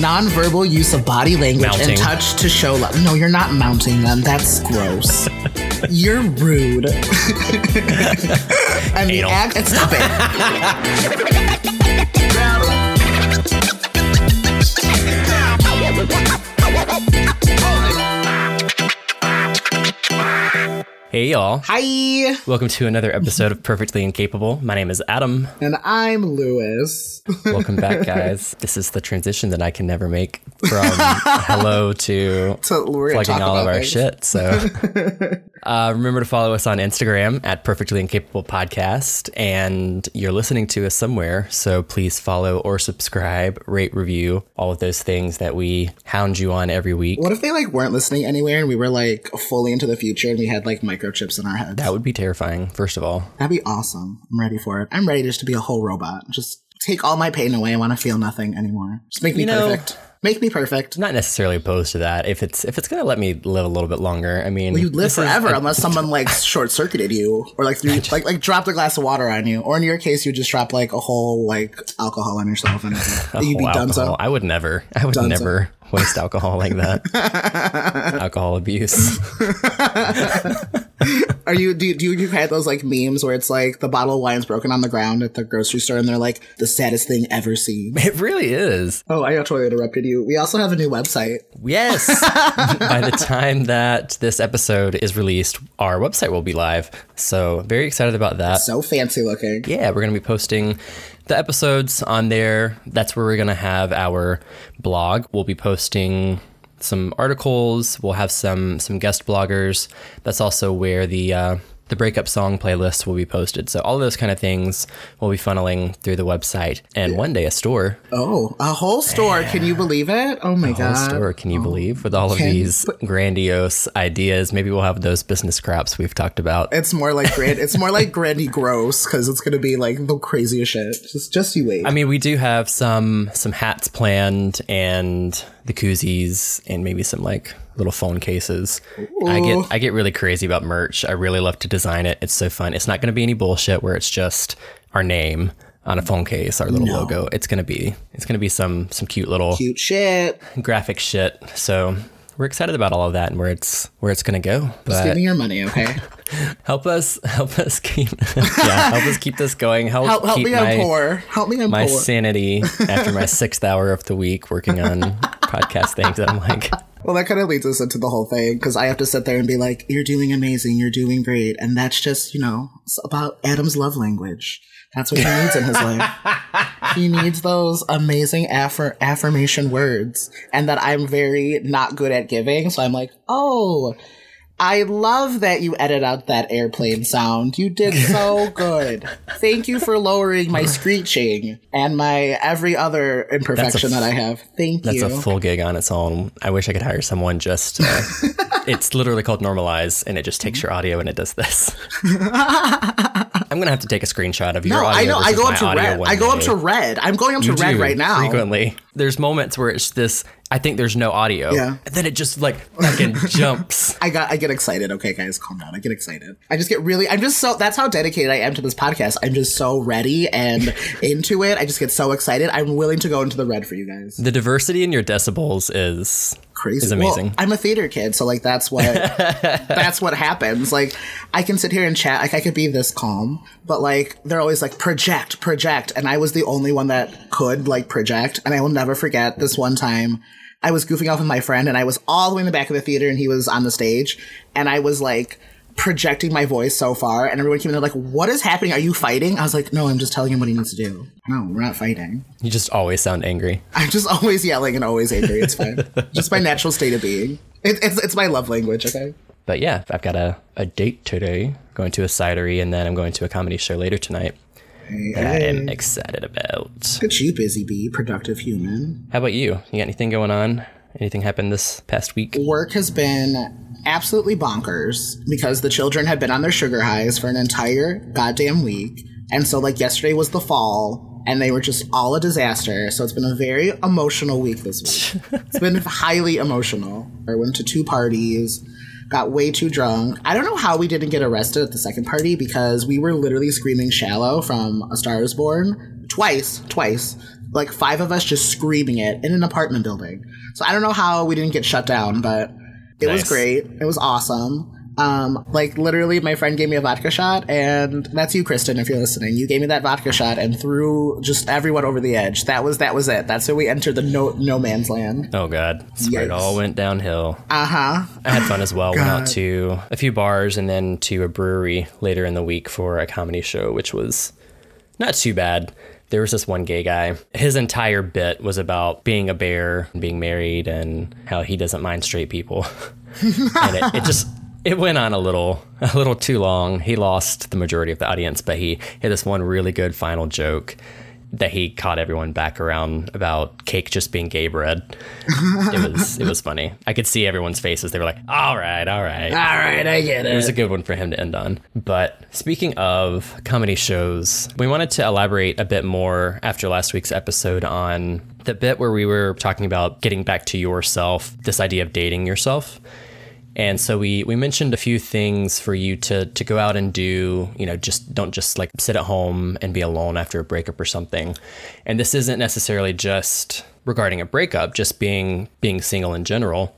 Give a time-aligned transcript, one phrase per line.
[0.00, 1.90] Nonverbal use of body language Mounting.
[1.90, 3.00] and touch to show love.
[3.02, 4.20] No, you're not mounting them.
[4.20, 5.28] That's gross.
[5.90, 6.86] you're rude.
[6.90, 6.94] and
[9.08, 9.30] the Anal.
[9.30, 9.56] act.
[9.66, 10.00] Stop it.
[21.10, 21.60] Hey, y'all.
[21.66, 24.60] Hi, Welcome to another episode of Perfectly Incapable.
[24.62, 25.48] My name is Adam.
[25.60, 27.20] and I'm Lewis.
[27.44, 28.54] Welcome back, guys.
[28.60, 33.56] This is the transition that I can never make from hello to So plugging all
[33.56, 33.88] of our things.
[33.88, 34.24] shit.
[34.24, 34.40] So
[35.64, 39.30] uh, remember to follow us on Instagram at Perfectly Incapable Podcast.
[39.36, 41.48] And you're listening to us somewhere.
[41.50, 46.52] So please follow or subscribe, rate, review, all of those things that we hound you
[46.52, 47.18] on every week.
[47.20, 50.28] What if they like weren't listening anywhere and we were like fully into the future
[50.28, 51.76] and we had like microchips in our heads?
[51.76, 53.24] That would be terrifying, first of all.
[53.38, 54.22] That'd be awesome.
[54.30, 54.88] I'm ready for it.
[54.92, 56.24] I'm ready just to be a whole robot.
[56.30, 57.72] Just take all my pain away.
[57.72, 59.02] I want to feel nothing anymore.
[59.10, 59.98] Just make me You know- perfect.
[60.22, 60.98] Make me perfect.
[60.98, 62.26] Not necessarily opposed to that.
[62.28, 64.94] If it's if it's gonna let me live a little bit longer, I mean, You'd
[64.94, 68.38] live this is- forever unless someone like short circuited you or like threw, like like
[68.38, 69.60] dropped a glass of water on you.
[69.60, 72.94] Or in your case, you just drop like a whole like alcohol on yourself and
[73.46, 74.14] you'd be oh, done so.
[74.18, 74.84] I would never.
[74.94, 75.28] I would Dunzo.
[75.28, 77.02] never waste alcohol like that.
[78.20, 79.18] alcohol abuse.
[81.50, 84.14] Are you do, you- do you have those like memes where it's like the bottle
[84.14, 87.08] of wine's broken on the ground at the grocery store and they're like the saddest
[87.08, 87.94] thing ever seen?
[87.98, 89.02] It really is.
[89.10, 90.24] Oh, I totally interrupted you.
[90.24, 91.38] We also have a new website.
[91.64, 92.06] Yes.
[92.78, 96.90] By the time that this episode is released, our website will be live.
[97.16, 98.58] So very excited about that.
[98.58, 99.64] So fancy looking.
[99.66, 100.78] yeah, we're going to be posting
[101.26, 102.76] the episodes on there.
[102.86, 104.38] That's where we're going to have our
[104.78, 105.26] blog.
[105.32, 106.40] We'll be posting
[106.80, 108.00] some articles.
[108.02, 109.88] We'll have some some guest bloggers.
[110.24, 111.56] That's also where the uh,
[111.88, 113.68] the breakup song playlist will be posted.
[113.68, 114.86] So all of those kind of things
[115.18, 119.42] will be funneling through the website, and one day a store, Oh, a whole store.
[119.42, 120.38] Can you believe it?
[120.42, 120.78] Oh my god.
[120.78, 121.10] a god.
[121.10, 121.32] store.
[121.32, 124.52] Can you believe with all of Can- these grandiose ideas?
[124.52, 126.68] Maybe we'll have those business scraps we've talked about.
[126.72, 127.58] It's more like grand.
[127.58, 130.94] It's more like grandy gross because it's gonna be like the craziest shit.
[131.10, 131.84] Just, just you wait.
[131.86, 137.22] I mean, we do have some some hats planned and the koozies and maybe some
[137.22, 138.80] like little phone cases.
[139.26, 141.04] I get I get really crazy about merch.
[141.04, 142.18] I really love to design it.
[142.20, 142.74] It's so fun.
[142.74, 144.56] It's not going to be any bullshit where it's just
[144.94, 145.52] our name
[145.86, 147.28] on a phone case, our little logo.
[147.32, 150.40] It's going to be it's going to be some some cute little Cute shit.
[150.60, 151.38] graphic shit.
[151.54, 151.96] So
[152.36, 154.60] we're excited about all of that and where it's where it's going to go.
[154.66, 155.96] Just But give me your money, okay?
[156.64, 159.86] help us help us keep yeah help us keep this going.
[159.88, 160.52] Help Help, help keep me.
[160.52, 161.16] my, I'm poor.
[161.28, 161.62] Help me.
[161.62, 161.98] I'm my poor.
[162.00, 165.16] sanity after my sixth hour of the week working on
[165.50, 166.18] podcast things.
[166.18, 166.70] And I'm like,
[167.02, 169.24] Well, that kind of leads us into the whole thing because I have to sit
[169.24, 170.76] there and be like, "You're doing amazing.
[170.76, 174.60] You're doing great," and that's just you know it's about Adam's love language.
[174.94, 176.10] That's what he needs in his life.
[176.96, 182.68] He needs those amazing affir- affirmation words, and that I'm very not good at giving.
[182.68, 183.94] So I'm like, "Oh,
[184.60, 187.56] I love that you edit out that airplane sound.
[187.56, 189.08] You did so good.
[189.38, 194.40] Thank you for lowering my screeching and my every other imperfection that I have.
[194.58, 196.30] Thank that's you." That's a full gig on its own.
[196.42, 197.80] I wish I could hire someone just.
[197.80, 198.02] Uh,
[198.66, 201.74] it's literally called Normalize, and it just takes your audio and it does this.
[202.04, 205.00] I'm gonna have to take a screenshot of your No, audio.
[205.00, 205.18] I know.
[205.18, 206.00] I go up to red.
[206.02, 206.98] I go up to red.
[206.98, 208.18] I'm going up to You red right now.
[208.18, 210.22] Frequently, there's moments where it's this.
[210.52, 211.76] I think there's no audio, Yeah.
[211.86, 213.96] and then it just like fucking jumps.
[214.02, 214.32] I got.
[214.32, 214.90] I get excited.
[214.90, 215.76] Okay, guys, calm down.
[215.76, 216.36] I get excited.
[216.50, 217.08] I just get really.
[217.08, 217.56] I'm just so.
[217.56, 219.16] That's how dedicated I am to this podcast.
[219.22, 221.56] I'm just so ready and into it.
[221.56, 222.50] I just get so excited.
[222.50, 224.16] I'm willing to go into the red for you guys.
[224.16, 226.84] The diversity in your decibels is Crazy.
[226.84, 227.26] is amazing.
[227.26, 228.84] Well, I'm a theater kid, so like that's what
[229.38, 230.72] that's what happens.
[230.72, 230.96] Like
[231.32, 232.22] I can sit here and chat.
[232.22, 236.16] Like I could be this calm, but like they're always like project, project, and I
[236.16, 238.40] was the only one that could like project.
[238.44, 240.24] And I will never forget this one time.
[240.62, 242.52] I was goofing off with my friend, and I was all the way in the
[242.52, 244.18] back of the theater, and he was on the stage,
[244.54, 245.38] and I was like
[245.76, 248.72] projecting my voice so far, and everyone came in there like, "What is happening?
[248.72, 250.76] Are you fighting?" I was like, "No, I'm just telling him what he needs to
[250.76, 252.24] do." No, we're not fighting.
[252.42, 253.62] you just always sound angry.
[253.74, 255.40] I'm just always yelling and always angry.
[255.40, 255.82] It's fine.
[256.12, 257.38] just my natural state of being.
[257.62, 258.84] It, it's it's my love language.
[258.84, 259.14] Okay.
[259.46, 262.94] But yeah, I've got a, a date today, going to a cidery, and then I'm
[262.94, 264.34] going to a comedy show later tonight
[265.14, 266.98] that I am excited about.
[267.02, 269.08] At you, busy bee, productive human.
[269.12, 269.60] How about you?
[269.70, 270.64] You got anything going on?
[270.98, 272.36] Anything happened this past week?
[272.38, 277.28] Work has been absolutely bonkers because the children have been on their sugar highs for
[277.28, 279.06] an entire goddamn week.
[279.32, 282.90] And so, like, yesterday was the fall, and they were just all a disaster.
[282.90, 285.22] So, it's been a very emotional week this week.
[285.46, 287.10] it's been highly emotional.
[287.28, 288.64] I went to two parties.
[289.10, 290.18] Got way too drunk.
[290.24, 293.12] I don't know how we didn't get arrested at the second party because we were
[293.12, 297.16] literally screaming "Shallow" from A Star Is Born twice, twice.
[297.52, 300.24] Like five of us just screaming it in an apartment building.
[300.54, 302.52] So I don't know how we didn't get shut down, but
[303.00, 303.66] it was great.
[303.80, 304.72] It was awesome.
[305.00, 308.78] Um, like literally, my friend gave me a vodka shot, and that's you, Kristen.
[308.78, 312.16] If you're listening, you gave me that vodka shot and threw just everyone over the
[312.16, 312.44] edge.
[312.44, 313.26] That was that was it.
[313.26, 315.34] That's how we entered the no no man's land.
[315.34, 317.38] Oh god, that's it all went downhill.
[317.48, 318.20] Uh huh.
[318.26, 318.90] I had fun as well.
[318.90, 322.68] Went out to a few bars and then to a brewery later in the week
[322.68, 324.34] for a comedy show, which was
[324.98, 325.72] not too bad.
[326.10, 327.16] There was this one gay guy.
[327.32, 331.80] His entire bit was about being a bear and being married and how he doesn't
[331.80, 332.66] mind straight people.
[333.22, 334.26] and it, it just
[334.64, 336.80] it went on a little a little too long.
[336.80, 340.26] He lost the majority of the audience, but he had this one really good final
[340.26, 340.76] joke
[341.32, 344.96] that he caught everyone back around about cake just being gay bread.
[345.28, 346.72] it was it was funny.
[346.86, 347.92] I could see everyone's faces.
[347.92, 350.52] They were like, "All right, all right." All right, I get It It was a
[350.52, 351.60] good one for him to end on.
[351.76, 357.12] But speaking of comedy shows, we wanted to elaborate a bit more after last week's
[357.12, 361.82] episode on the bit where we were talking about getting back to yourself, this idea
[361.82, 362.80] of dating yourself.
[363.60, 366.94] And so we we mentioned a few things for you to to go out and
[366.94, 370.44] do, you know, just don't just like sit at home and be alone after a
[370.44, 371.36] breakup or something.
[371.84, 376.74] And this isn't necessarily just regarding a breakup, just being being single in general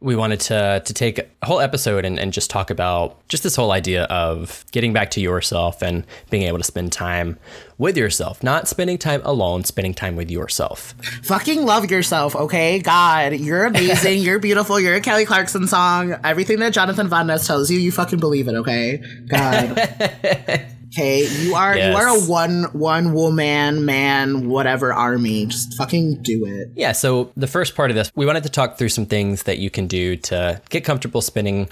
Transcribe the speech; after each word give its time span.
we 0.00 0.14
wanted 0.14 0.40
to 0.40 0.82
to 0.84 0.94
take 0.94 1.18
a 1.18 1.46
whole 1.46 1.60
episode 1.60 2.04
and, 2.04 2.18
and 2.18 2.32
just 2.32 2.50
talk 2.50 2.70
about 2.70 3.26
just 3.28 3.42
this 3.42 3.56
whole 3.56 3.72
idea 3.72 4.04
of 4.04 4.64
getting 4.70 4.92
back 4.92 5.10
to 5.12 5.20
yourself 5.20 5.82
and 5.82 6.06
being 6.30 6.42
able 6.42 6.58
to 6.58 6.64
spend 6.64 6.92
time 6.92 7.38
with 7.78 7.96
yourself, 7.96 8.42
not 8.42 8.68
spending 8.68 8.98
time 8.98 9.20
alone, 9.24 9.64
spending 9.64 9.94
time 9.94 10.16
with 10.16 10.30
yourself. 10.30 10.94
Fucking 11.24 11.64
love 11.64 11.90
yourself, 11.90 12.36
okay? 12.36 12.78
God, 12.78 13.34
you're 13.34 13.64
amazing. 13.64 14.18
you're 14.22 14.38
beautiful. 14.38 14.78
You're 14.78 14.94
a 14.94 15.00
Kelly 15.00 15.24
Clarkson 15.24 15.66
song. 15.66 16.14
Everything 16.24 16.58
that 16.60 16.72
Jonathan 16.72 17.08
Van 17.08 17.26
Ness 17.26 17.46
tells 17.46 17.70
you, 17.70 17.78
you 17.78 17.92
fucking 17.92 18.20
believe 18.20 18.48
it, 18.48 18.54
okay? 18.54 19.02
God. 19.28 20.66
Okay, 20.88 21.26
you 21.26 21.54
are 21.54 21.76
you 21.76 21.96
are 21.96 22.08
a 22.08 22.20
one 22.20 22.64
one 22.72 23.12
woman 23.12 23.84
man 23.84 24.48
whatever 24.48 24.92
army. 24.92 25.46
Just 25.46 25.74
fucking 25.74 26.22
do 26.22 26.46
it. 26.46 26.68
Yeah, 26.74 26.92
so 26.92 27.32
the 27.36 27.46
first 27.46 27.74
part 27.74 27.90
of 27.90 27.96
this, 27.96 28.10
we 28.14 28.26
wanted 28.26 28.44
to 28.44 28.50
talk 28.50 28.78
through 28.78 28.90
some 28.90 29.06
things 29.06 29.44
that 29.44 29.58
you 29.58 29.70
can 29.70 29.86
do 29.86 30.16
to 30.16 30.60
get 30.70 30.84
comfortable 30.84 31.20
spending 31.20 31.68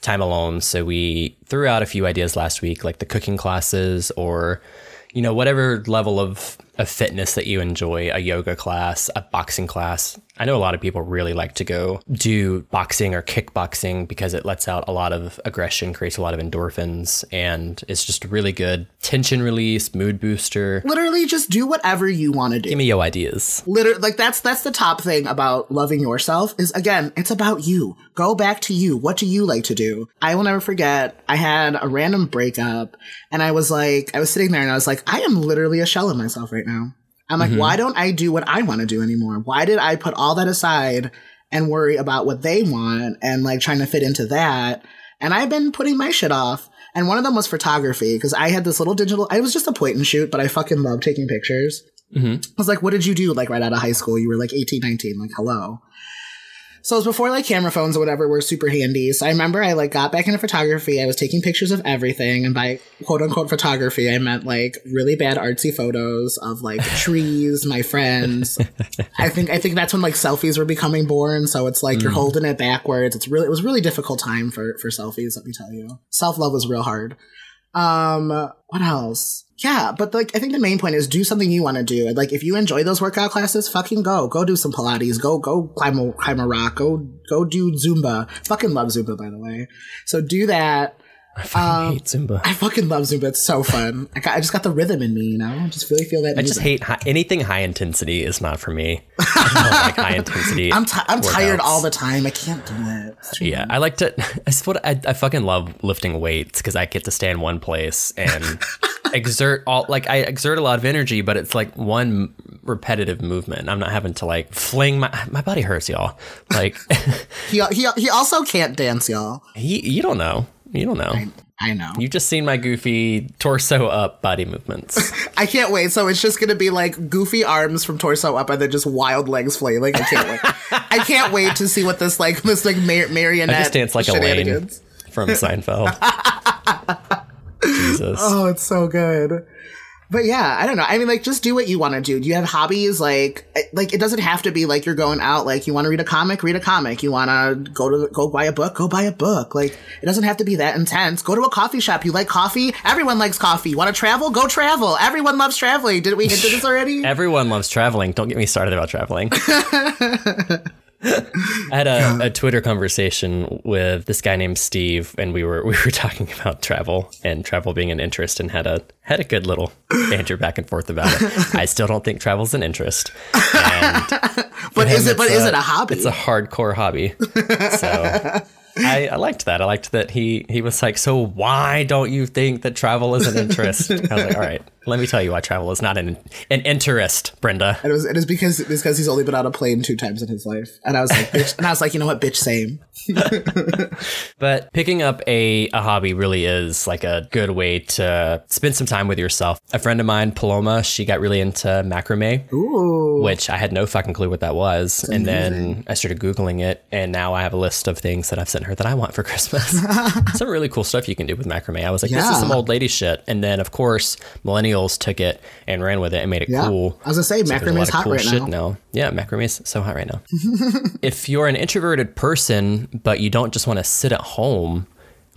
time 0.00 0.20
alone. 0.20 0.60
So 0.60 0.84
we 0.84 1.36
threw 1.46 1.66
out 1.66 1.82
a 1.82 1.86
few 1.86 2.06
ideas 2.06 2.36
last 2.36 2.62
week, 2.62 2.84
like 2.84 2.98
the 2.98 3.06
cooking 3.06 3.36
classes 3.36 4.10
or, 4.16 4.60
you 5.12 5.22
know, 5.22 5.34
whatever 5.34 5.82
level 5.86 6.20
of, 6.20 6.58
of 6.78 6.88
fitness 6.88 7.34
that 7.34 7.46
you 7.46 7.60
enjoy, 7.60 8.10
a 8.12 8.18
yoga 8.18 8.56
class, 8.56 9.10
a 9.16 9.22
boxing 9.22 9.66
class. 9.66 10.18
I 10.38 10.44
know 10.44 10.56
a 10.56 10.58
lot 10.58 10.74
of 10.74 10.80
people 10.80 11.02
really 11.02 11.32
like 11.32 11.54
to 11.54 11.64
go 11.64 12.00
do 12.10 12.62
boxing 12.70 13.14
or 13.14 13.22
kickboxing 13.22 14.06
because 14.06 14.34
it 14.34 14.44
lets 14.44 14.68
out 14.68 14.84
a 14.88 14.92
lot 14.92 15.12
of 15.12 15.40
aggression, 15.44 15.92
creates 15.92 16.16
a 16.16 16.22
lot 16.22 16.34
of 16.34 16.40
endorphins, 16.40 17.24
and 17.32 17.82
it's 17.88 18.04
just 18.04 18.24
really 18.24 18.52
good 18.52 18.86
tension 19.02 19.42
release, 19.42 19.94
mood 19.94 20.20
booster. 20.20 20.82
Literally, 20.84 21.26
just 21.26 21.50
do 21.50 21.66
whatever 21.66 22.08
you 22.08 22.32
want 22.32 22.54
to 22.54 22.60
do. 22.60 22.68
Give 22.68 22.78
me 22.78 22.84
your 22.84 23.00
ideas. 23.00 23.62
literally 23.66 23.98
like 24.00 24.16
that's 24.16 24.40
that's 24.40 24.62
the 24.62 24.70
top 24.70 25.00
thing 25.00 25.26
about 25.26 25.70
loving 25.70 26.00
yourself 26.00 26.54
is 26.58 26.70
again 26.72 27.12
it's 27.16 27.30
about 27.30 27.66
you 27.66 27.96
go 28.14 28.34
back 28.34 28.60
to 28.60 28.74
you 28.74 28.96
what 28.96 29.16
do 29.16 29.26
you 29.26 29.44
like 29.44 29.64
to 29.64 29.74
do 29.74 30.08
i 30.22 30.34
will 30.34 30.42
never 30.42 30.60
forget 30.60 31.22
i 31.28 31.36
had 31.36 31.76
a 31.80 31.88
random 31.88 32.26
breakup 32.26 32.96
and 33.30 33.42
i 33.42 33.52
was 33.52 33.70
like 33.70 34.10
i 34.14 34.20
was 34.20 34.30
sitting 34.30 34.50
there 34.50 34.60
and 34.62 34.70
i 34.70 34.74
was 34.74 34.86
like 34.86 35.02
i 35.06 35.20
am 35.20 35.40
literally 35.40 35.80
a 35.80 35.86
shell 35.86 36.10
of 36.10 36.16
myself 36.16 36.52
right 36.52 36.66
now 36.66 36.92
i'm 37.30 37.38
like 37.38 37.52
why 37.52 37.76
mm-hmm. 37.76 37.78
don't 37.78 37.96
i 37.96 38.10
do 38.10 38.32
what 38.32 38.46
i 38.48 38.62
want 38.62 38.80
to 38.80 38.86
do 38.86 39.02
anymore? 39.02 39.40
Why 39.44 39.64
did 39.64 39.78
i 39.78 39.96
put 39.96 40.14
all 40.14 40.34
that 40.36 40.48
aside 40.48 41.10
and 41.52 41.68
worry 41.68 41.96
about 41.96 42.26
what 42.26 42.42
they 42.42 42.62
want 42.62 43.18
and 43.22 43.42
like 43.42 43.60
trying 43.60 43.78
to 43.78 43.86
fit 43.86 44.02
into 44.02 44.26
that? 44.26 44.84
And 45.20 45.32
i've 45.34 45.50
been 45.50 45.72
putting 45.72 45.96
my 45.96 46.10
shit 46.10 46.32
off. 46.32 46.68
And 46.94 47.08
one 47.08 47.18
of 47.18 47.24
them 47.24 47.34
was 47.34 47.46
photography 47.46 48.16
because 48.16 48.34
i 48.34 48.48
had 48.48 48.64
this 48.64 48.78
little 48.78 48.94
digital 48.94 49.28
i 49.30 49.40
was 49.40 49.52
just 49.52 49.66
a 49.66 49.72
point 49.72 49.96
and 49.96 50.06
shoot 50.06 50.30
but 50.30 50.40
i 50.40 50.48
fucking 50.48 50.82
love 50.82 51.00
taking 51.00 51.28
pictures. 51.28 51.82
Mm-hmm. 52.14 52.34
I 52.34 52.54
was 52.56 52.68
like, 52.68 52.82
what 52.82 52.92
did 52.92 53.04
you 53.04 53.14
do 53.14 53.32
like 53.32 53.50
right 53.50 53.62
out 53.62 53.72
of 53.72 53.80
high 53.80 53.92
school? 53.92 54.16
You 54.18 54.28
were 54.28 54.36
like 54.36 54.52
18, 54.52 54.80
19, 54.80 55.18
like 55.18 55.30
hello. 55.36 55.80
So 56.86 56.94
it 56.94 56.98
was 57.00 57.06
before 57.06 57.30
like 57.30 57.44
camera 57.44 57.72
phones 57.72 57.96
or 57.96 57.98
whatever 57.98 58.28
were 58.28 58.40
super 58.40 58.68
handy. 58.68 59.10
So 59.10 59.26
I 59.26 59.30
remember 59.30 59.60
I 59.60 59.72
like 59.72 59.90
got 59.90 60.12
back 60.12 60.28
into 60.28 60.38
photography. 60.38 61.02
I 61.02 61.06
was 61.06 61.16
taking 61.16 61.42
pictures 61.42 61.72
of 61.72 61.82
everything. 61.84 62.44
And 62.44 62.54
by 62.54 62.78
quote 63.04 63.22
unquote 63.22 63.48
photography, 63.48 64.08
I 64.08 64.18
meant 64.18 64.44
like 64.44 64.78
really 64.84 65.16
bad 65.16 65.36
artsy 65.36 65.74
photos 65.74 66.38
of 66.40 66.62
like 66.62 66.80
trees, 66.96 67.66
my 67.66 67.82
friends. 67.82 68.56
I 69.18 69.30
think 69.30 69.50
I 69.50 69.58
think 69.58 69.74
that's 69.74 69.94
when 69.94 70.00
like 70.00 70.14
selfies 70.14 70.58
were 70.58 70.64
becoming 70.64 71.08
born. 71.08 71.48
So 71.48 71.66
it's 71.66 71.82
like 71.82 72.02
you're 72.02 72.12
mm. 72.12 72.14
holding 72.14 72.44
it 72.44 72.56
backwards. 72.56 73.16
It's 73.16 73.26
really 73.26 73.46
it 73.46 73.50
was 73.50 73.62
a 73.62 73.64
really 73.64 73.80
difficult 73.80 74.20
time 74.20 74.52
for 74.52 74.78
for 74.80 74.88
selfies, 74.88 75.36
let 75.36 75.44
me 75.44 75.52
tell 75.52 75.72
you. 75.72 75.98
Self 76.10 76.38
love 76.38 76.52
was 76.52 76.68
real 76.68 76.84
hard. 76.84 77.16
Um, 77.76 78.28
what 78.68 78.80
else? 78.82 79.44
Yeah, 79.58 79.92
but 79.96 80.12
like 80.14 80.34
I 80.34 80.38
think 80.38 80.52
the 80.52 80.58
main 80.58 80.78
point 80.78 80.94
is 80.94 81.06
do 81.06 81.24
something 81.24 81.50
you 81.50 81.62
want 81.62 81.76
to 81.76 81.82
do. 81.82 82.10
Like 82.12 82.32
if 82.32 82.42
you 82.42 82.56
enjoy 82.56 82.82
those 82.84 83.00
workout 83.00 83.30
classes, 83.30 83.68
fucking 83.68 84.02
go. 84.02 84.28
Go 84.28 84.44
do 84.44 84.56
some 84.56 84.72
Pilates. 84.72 85.20
Go 85.20 85.38
go 85.38 85.68
climb 85.76 85.98
a 85.98 86.12
climb 86.12 86.40
a 86.40 86.46
rock. 86.46 86.76
Go 86.76 87.06
go 87.28 87.44
do 87.44 87.72
Zumba. 87.72 88.28
Fucking 88.46 88.72
love 88.72 88.88
Zumba 88.88 89.16
by 89.16 89.30
the 89.30 89.38
way. 89.38 89.68
So 90.06 90.20
do 90.20 90.46
that. 90.46 90.98
I 91.36 91.42
fucking 91.42 91.86
um, 91.86 91.92
hate 91.92 92.04
Zumba. 92.04 92.40
I 92.44 92.54
fucking 92.54 92.88
love 92.88 93.02
Zumba. 93.02 93.24
It's 93.24 93.42
so 93.42 93.62
fun. 93.62 94.08
I, 94.16 94.20
got, 94.20 94.36
I 94.36 94.40
just 94.40 94.52
got 94.52 94.62
the 94.62 94.70
rhythm 94.70 95.02
in 95.02 95.12
me, 95.12 95.26
you 95.26 95.38
know. 95.38 95.48
I 95.48 95.68
just 95.68 95.90
really 95.90 96.04
feel 96.04 96.22
that. 96.22 96.38
I 96.38 96.42
just 96.42 96.60
hate 96.60 96.82
anything 97.06 97.40
high 97.40 97.60
intensity 97.60 98.22
is 98.24 98.40
not 98.40 98.58
for 98.58 98.70
me. 98.70 99.02
I 99.18 99.50
don't 99.54 99.70
like 99.70 99.96
high 99.96 100.16
intensity. 100.16 100.72
I'm 100.72 100.86
ti 100.86 100.98
I'm 101.08 101.20
tired 101.20 101.60
all 101.60 101.82
the 101.82 101.90
time. 101.90 102.26
I 102.26 102.30
can't 102.30 102.64
do 102.64 102.74
it. 102.78 103.16
Yeah, 103.40 103.66
I 103.68 103.78
like 103.78 103.98
to. 103.98 104.14
That's 104.46 104.66
what 104.66 104.84
I, 104.84 104.98
I 105.06 105.12
fucking 105.12 105.42
love 105.42 105.74
lifting 105.84 106.20
weights 106.20 106.60
because 106.62 106.74
I 106.74 106.86
get 106.86 107.04
to 107.04 107.10
stay 107.10 107.30
in 107.30 107.40
one 107.40 107.60
place 107.60 108.12
and 108.16 108.58
exert 109.12 109.62
all 109.66 109.84
like 109.90 110.08
I 110.08 110.16
exert 110.18 110.56
a 110.56 110.62
lot 110.62 110.78
of 110.78 110.86
energy, 110.86 111.20
but 111.20 111.36
it's 111.36 111.54
like 111.54 111.76
one 111.76 112.34
repetitive 112.62 113.20
movement. 113.20 113.68
I'm 113.68 113.78
not 113.78 113.92
having 113.92 114.14
to 114.14 114.26
like 114.26 114.54
fling 114.54 114.98
my 114.98 115.10
my 115.30 115.42
body 115.42 115.60
hurts, 115.60 115.88
y'all. 115.88 116.18
Like 116.50 116.76
He, 117.50 117.62
he, 117.72 117.86
he 117.96 118.08
also 118.08 118.42
can't 118.42 118.74
dance, 118.76 119.08
y'all. 119.08 119.42
he, 119.54 119.86
you 119.86 120.02
don't 120.02 120.18
know, 120.18 120.46
you 120.76 120.86
don't 120.86 120.98
know. 120.98 121.14
I 121.58 121.72
know. 121.72 121.90
You've 121.98 122.10
just 122.10 122.28
seen 122.28 122.44
my 122.44 122.58
goofy 122.58 123.28
torso 123.38 123.86
up 123.86 124.20
body 124.20 124.44
movements. 124.44 125.12
I 125.38 125.46
can't 125.46 125.72
wait. 125.72 125.90
So 125.90 126.06
it's 126.06 126.20
just 126.20 126.38
gonna 126.38 126.54
be 126.54 126.68
like 126.70 127.08
goofy 127.08 127.44
arms 127.44 127.82
from 127.82 127.98
torso 127.98 128.36
up, 128.36 128.50
and 128.50 128.60
then 128.60 128.70
just 128.70 128.86
wild 128.86 129.28
legs 129.28 129.56
flailing. 129.56 129.94
I 129.94 130.00
can't 130.00 130.28
wait. 130.28 130.40
I 130.70 130.98
can't 130.98 131.32
wait 131.32 131.56
to 131.56 131.68
see 131.68 131.82
what 131.82 131.98
this 131.98 132.20
like 132.20 132.42
this 132.42 132.64
like 132.64 132.76
mar- 132.76 133.08
marionette. 133.08 133.56
I 133.56 133.60
just 133.60 133.72
dance 133.72 133.94
like 133.94 134.08
Elaine 134.08 134.68
from 135.10 135.30
Seinfeld. 135.30 135.96
Jesus. 137.64 138.18
Oh, 138.22 138.46
it's 138.46 138.62
so 138.62 138.86
good. 138.86 139.46
But 140.08 140.24
yeah, 140.24 140.56
I 140.58 140.66
don't 140.66 140.76
know. 140.76 140.84
I 140.86 140.98
mean, 140.98 141.08
like, 141.08 141.24
just 141.24 141.42
do 141.42 141.54
what 141.54 141.66
you 141.66 141.78
want 141.78 141.94
to 141.94 142.00
do. 142.00 142.20
Do 142.20 142.28
you 142.28 142.34
have 142.34 142.44
hobbies? 142.44 143.00
Like, 143.00 143.44
eh, 143.56 143.62
like 143.72 143.92
it 143.92 143.98
doesn't 143.98 144.20
have 144.20 144.42
to 144.42 144.52
be 144.52 144.64
like 144.64 144.86
you're 144.86 144.94
going 144.94 145.20
out. 145.20 145.46
Like, 145.46 145.66
you 145.66 145.74
want 145.74 145.86
to 145.86 145.88
read 145.88 146.00
a 146.00 146.04
comic, 146.04 146.42
read 146.42 146.54
a 146.54 146.60
comic. 146.60 147.02
You 147.02 147.10
want 147.10 147.28
to 147.28 147.70
go 147.72 147.88
to 147.88 148.12
go 148.12 148.28
buy 148.28 148.44
a 148.44 148.52
book, 148.52 148.74
go 148.74 148.86
buy 148.86 149.02
a 149.02 149.12
book. 149.12 149.54
Like, 149.54 149.76
it 150.00 150.06
doesn't 150.06 150.24
have 150.24 150.36
to 150.36 150.44
be 150.44 150.56
that 150.56 150.76
intense. 150.76 151.22
Go 151.22 151.34
to 151.34 151.42
a 151.42 151.50
coffee 151.50 151.80
shop. 151.80 152.04
You 152.04 152.12
like 152.12 152.28
coffee? 152.28 152.72
Everyone 152.84 153.18
likes 153.18 153.38
coffee. 153.38 153.74
Want 153.74 153.92
to 153.94 153.98
travel? 153.98 154.30
Go 154.30 154.46
travel. 154.46 154.96
Everyone 155.00 155.38
loves 155.38 155.56
traveling. 155.56 156.02
Did 156.02 156.16
we 156.16 156.28
hit 156.28 156.40
this 156.40 156.64
already? 156.64 157.04
Everyone 157.04 157.48
loves 157.48 157.68
traveling. 157.68 158.12
Don't 158.12 158.28
get 158.28 158.38
me 158.38 158.46
started 158.46 158.74
about 158.74 158.88
traveling. 158.88 159.32
I 161.72 161.76
had 161.76 161.86
a, 161.86 162.26
a 162.26 162.30
Twitter 162.30 162.60
conversation 162.60 163.60
with 163.64 164.06
this 164.06 164.20
guy 164.20 164.36
named 164.36 164.58
Steve, 164.58 165.14
and 165.18 165.32
we 165.32 165.44
were 165.44 165.64
we 165.66 165.76
were 165.84 165.90
talking 165.90 166.28
about 166.40 166.62
travel 166.62 167.10
and 167.22 167.44
travel 167.44 167.72
being 167.72 167.90
an 167.90 168.00
interest, 168.00 168.40
and 168.40 168.50
had 168.50 168.66
a 168.66 168.82
had 169.02 169.20
a 169.20 169.24
good 169.24 169.46
little 169.46 169.72
banter 170.10 170.36
back 170.36 170.58
and 170.58 170.68
forth 170.68 170.90
about 170.90 171.08
it. 171.20 171.54
I 171.54 171.64
still 171.64 171.86
don't 171.86 172.04
think 172.04 172.20
travel's 172.20 172.54
an 172.54 172.62
interest, 172.62 173.12
and 173.34 174.04
but 174.74 174.88
is 174.88 175.06
it? 175.06 175.16
But 175.16 175.26
it's 175.26 175.36
is 175.36 175.44
it 175.44 175.54
a 175.54 175.60
hobby? 175.60 175.94
It's 175.94 176.04
a 176.04 176.10
hardcore 176.10 176.74
hobby. 176.74 177.14
So 177.78 178.42
I, 178.78 179.08
I 179.08 179.16
liked 179.16 179.46
that. 179.46 179.62
I 179.62 179.64
liked 179.64 179.92
that 179.92 180.10
he 180.10 180.44
he 180.48 180.62
was 180.62 180.82
like, 180.82 180.98
so 180.98 181.24
why 181.24 181.84
don't 181.84 182.10
you 182.10 182.26
think 182.26 182.62
that 182.62 182.76
travel 182.76 183.14
is 183.14 183.26
an 183.26 183.36
interest? 183.36 183.90
I 183.90 183.94
was 183.94 184.10
like, 184.10 184.34
all 184.34 184.40
right, 184.40 184.62
let 184.86 185.00
me 185.00 185.06
tell 185.06 185.22
you 185.22 185.32
why 185.32 185.40
travel 185.40 185.70
is 185.70 185.82
not 185.82 185.98
an 185.98 186.16
an 186.50 186.60
interest, 186.62 187.40
Brenda. 187.40 187.78
And 187.82 187.90
it 187.90 187.94
was 187.94 188.04
it 188.04 188.16
is 188.16 188.26
because 188.26 188.60
it's 188.60 188.68
because 188.82 188.98
he's 188.98 189.08
only 189.08 189.24
been 189.24 189.34
on 189.34 189.46
a 189.46 189.50
plane 189.50 189.82
two 189.82 189.96
times 189.96 190.22
in 190.22 190.28
his 190.28 190.46
life. 190.46 190.78
And 190.84 190.96
I 190.96 191.02
was 191.02 191.10
like, 191.10 191.30
bitch, 191.30 191.56
and 191.58 191.66
I 191.66 191.70
was 191.70 191.80
like, 191.80 191.94
you 191.94 192.00
know 192.00 192.06
what, 192.06 192.20
bitch, 192.20 192.36
same. 192.36 192.80
But 194.38 194.72
picking 194.72 195.02
up 195.02 195.22
a, 195.26 195.68
a 195.72 195.80
hobby 195.80 196.12
really 196.12 196.44
is 196.44 196.86
like 196.86 197.04
a 197.04 197.26
good 197.32 197.50
way 197.50 197.78
to 197.80 198.42
spend 198.48 198.74
some 198.76 198.86
time 198.86 199.08
with 199.08 199.18
yourself. 199.18 199.60
A 199.72 199.78
friend 199.78 199.98
of 199.98 200.06
mine, 200.06 200.32
Paloma, 200.32 200.82
she 200.82 201.04
got 201.04 201.20
really 201.20 201.40
into 201.40 201.68
macrame, 201.68 202.52
Ooh. 202.52 203.22
which 203.22 203.48
I 203.48 203.56
had 203.56 203.72
no 203.72 203.86
fucking 203.86 204.12
clue 204.12 204.28
what 204.28 204.40
that 204.40 204.54
was. 204.54 205.04
And 205.04 205.26
then 205.26 205.84
I 205.88 205.94
started 205.94 206.20
Googling 206.20 206.60
it, 206.60 206.84
and 206.92 207.12
now 207.12 207.34
I 207.34 207.42
have 207.42 207.52
a 207.52 207.56
list 207.56 207.88
of 207.88 207.98
things 207.98 208.30
that 208.30 208.38
I've 208.38 208.48
sent 208.48 208.64
her 208.64 208.74
that 208.74 208.86
I 208.86 208.94
want 208.94 209.14
for 209.14 209.22
Christmas. 209.22 209.70
some 210.34 210.48
really 210.48 210.68
cool 210.68 210.84
stuff 210.84 211.08
you 211.08 211.16
can 211.16 211.26
do 211.26 211.34
with 211.34 211.46
macrame. 211.46 211.84
I 211.84 211.90
was 211.90 212.02
like, 212.02 212.12
this 212.12 212.28
is 212.28 212.38
some 212.38 212.52
old 212.52 212.68
lady 212.68 212.88
shit. 212.88 213.24
And 213.26 213.42
then, 213.42 213.60
of 213.60 213.70
course, 213.70 214.16
millennials 214.76 214.98
took 214.98 215.20
it 215.20 215.40
and 215.66 215.82
ran 215.82 216.00
with 216.00 216.14
it 216.14 216.18
and 216.18 216.30
made 216.30 216.42
it 216.42 216.48
Yeah. 216.48 216.66
cool. 216.66 216.98
I 217.04 217.08
was 217.08 217.16
gonna 217.16 217.24
say 217.24 217.44
So 217.44 217.54
macrame 217.54 217.80
is 217.80 217.88
hot 217.88 218.04
cool 218.04 218.12
right 218.12 218.20
shit 218.20 218.42
now. 218.44 218.76
Yeah, 218.92 219.10
macrame 219.10 219.44
is 219.44 219.60
so 219.64 219.82
hot 219.82 219.94
right 219.94 220.06
now. 220.06 220.20
if 221.02 221.28
you're 221.28 221.46
an 221.48 221.56
introverted 221.56 222.16
person, 222.16 222.88
but 223.02 223.20
you 223.20 223.30
don't 223.30 223.52
just 223.52 223.66
want 223.66 223.78
to 223.78 223.84
sit 223.84 224.12
at 224.12 224.20
home, 224.20 224.86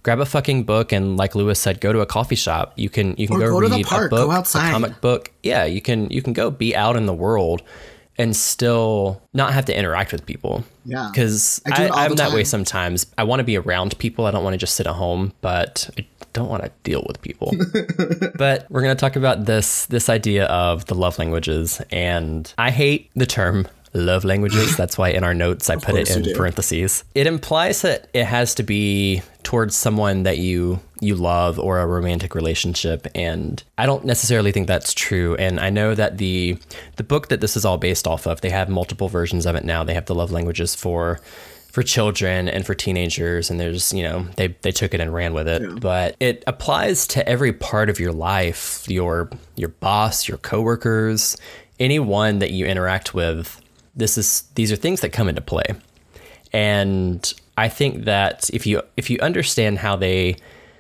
grab 0.04 0.20
a 0.20 0.26
fucking 0.26 0.64
book 0.64 0.92
and, 0.92 1.18
like 1.18 1.36
Lewis 1.36 1.60
said, 1.60 1.82
go 1.82 1.92
to 1.94 2.00
a 2.00 2.06
coffee 2.06 2.36
shop. 2.36 2.74
You 2.76 2.90
can 2.90 3.16
you 3.18 3.28
can 3.28 3.38
Or 3.38 3.40
go, 3.40 3.46
go 3.70 3.76
read 3.76 3.86
park, 3.86 4.12
a 4.12 4.16
book, 4.16 4.30
a 4.32 4.60
comic 4.72 5.02
book. 5.02 5.32
Yeah, 5.44 5.66
you 5.66 5.82
can 5.82 6.10
you 6.10 6.22
can 6.22 6.34
go 6.34 6.50
be 6.52 6.76
out 6.76 6.96
in 6.96 7.06
the 7.06 7.14
world 7.14 7.62
and 8.20 8.36
still 8.36 9.22
not 9.34 9.54
have 9.54 9.66
to 9.66 9.78
interact 9.78 10.12
with 10.12 10.26
people. 10.26 10.64
Yeah. 10.86 11.10
because 11.12 11.62
I 11.66 11.76
do 11.76 11.84
I, 11.84 11.86
it 11.86 11.92
all 11.92 12.00
I'm 12.00 12.16
that 12.16 12.34
way 12.34 12.44
sometimes. 12.44 13.06
I 13.18 13.24
want 13.24 13.40
to 13.40 13.44
be 13.44 13.58
around 13.58 13.98
people. 14.00 14.26
I 14.26 14.32
don't 14.32 14.44
want 14.44 14.56
to 14.56 14.58
just 14.58 14.76
sit 14.76 14.88
at 14.88 14.94
home, 14.94 15.34
but 15.42 15.90
I 15.98 16.06
don't 16.34 16.50
want 16.50 16.64
to 16.64 16.72
deal 16.84 17.04
with 17.08 17.22
people. 17.22 17.54
but 18.36 18.66
we're 18.70 18.82
going 18.82 18.96
to 18.96 19.00
talk 19.00 19.16
about 19.16 19.46
this 19.46 19.86
this 19.88 20.10
idea 20.10 20.46
of 20.46 20.86
the 20.86 20.96
love 20.96 21.18
languages 21.18 21.82
and 21.92 22.54
I 22.58 22.72
hate 22.72 23.10
the 23.16 23.26
term 23.26 23.68
love 23.94 24.24
languages. 24.24 24.76
That's 24.78 24.98
why 24.98 25.10
in 25.10 25.24
our 25.24 25.34
notes 25.34 25.70
I 25.70 25.76
put 25.76 25.96
it 25.96 26.10
in 26.10 26.36
parentheses. 26.36 27.04
It 27.16 27.28
implies 27.28 27.82
that 27.82 28.10
it 28.14 28.26
has 28.26 28.56
to 28.56 28.64
be 28.64 29.22
towards 29.44 29.76
someone 29.76 30.24
that 30.24 30.38
you 30.38 30.80
you 31.02 31.16
love 31.16 31.58
or 31.58 31.80
a 31.80 31.88
romantic 31.88 32.36
relationship. 32.36 33.08
And 33.16 33.64
I 33.78 33.86
don't 33.86 34.06
necessarily 34.06 34.52
think 34.52 34.68
that's 34.68 34.94
true. 34.94 35.36
And 35.36 35.60
I 35.60 35.70
know 35.70 35.96
that 35.96 36.18
the 36.18 36.58
the 36.98 37.04
book 37.04 37.30
that 37.30 37.42
this 37.42 37.56
is 37.56 37.66
all 37.66 37.78
based 37.78 38.08
off 38.08 38.28
of 38.28 38.42
they 38.42 38.50
have 38.50 38.70
multiple 38.70 39.08
versions 39.08 39.46
of 39.46 39.56
it 39.56 39.64
now. 39.64 39.84
They 39.84 39.94
have 39.94 40.06
the 40.06 40.16
love 40.16 40.32
languages 40.32 40.76
for 40.76 41.20
for 41.72 41.84
children 41.84 42.50
and 42.50 42.66
for 42.66 42.74
teenagers. 42.74 43.50
And 43.50 43.60
there's 43.60 43.94
you 43.94 44.04
know 44.04 44.28
they 44.36 44.50
they 44.62 44.72
took 44.72 44.94
it 44.94 45.00
and 45.00 45.14
ran 45.14 45.34
with 45.34 45.48
it. 45.48 45.80
But 45.80 46.16
it 46.20 46.44
applies 46.46 47.08
to 47.08 47.28
every 47.28 47.54
part 47.54 47.90
of 47.90 48.00
your 48.00 48.12
life 48.12 48.86
your 48.88 49.30
your 49.56 49.70
boss 49.70 50.28
your 50.28 50.38
coworkers 50.38 51.38
anyone 51.80 52.40
that 52.40 52.52
you 52.52 52.66
interact 52.66 53.14
with 53.14 53.62
this 54.00 54.18
is 54.18 54.44
these 54.56 54.72
are 54.72 54.76
things 54.76 55.02
that 55.02 55.14
come 55.14 55.30
into 55.30 55.42
play. 55.42 55.66
And 56.52 57.32
i 57.60 57.68
think 57.68 58.06
that 58.06 58.50
if 58.54 58.66
you 58.66 58.82
if 58.96 59.10
you 59.10 59.20
understand 59.20 59.78
how 59.78 59.96
they 59.96 60.36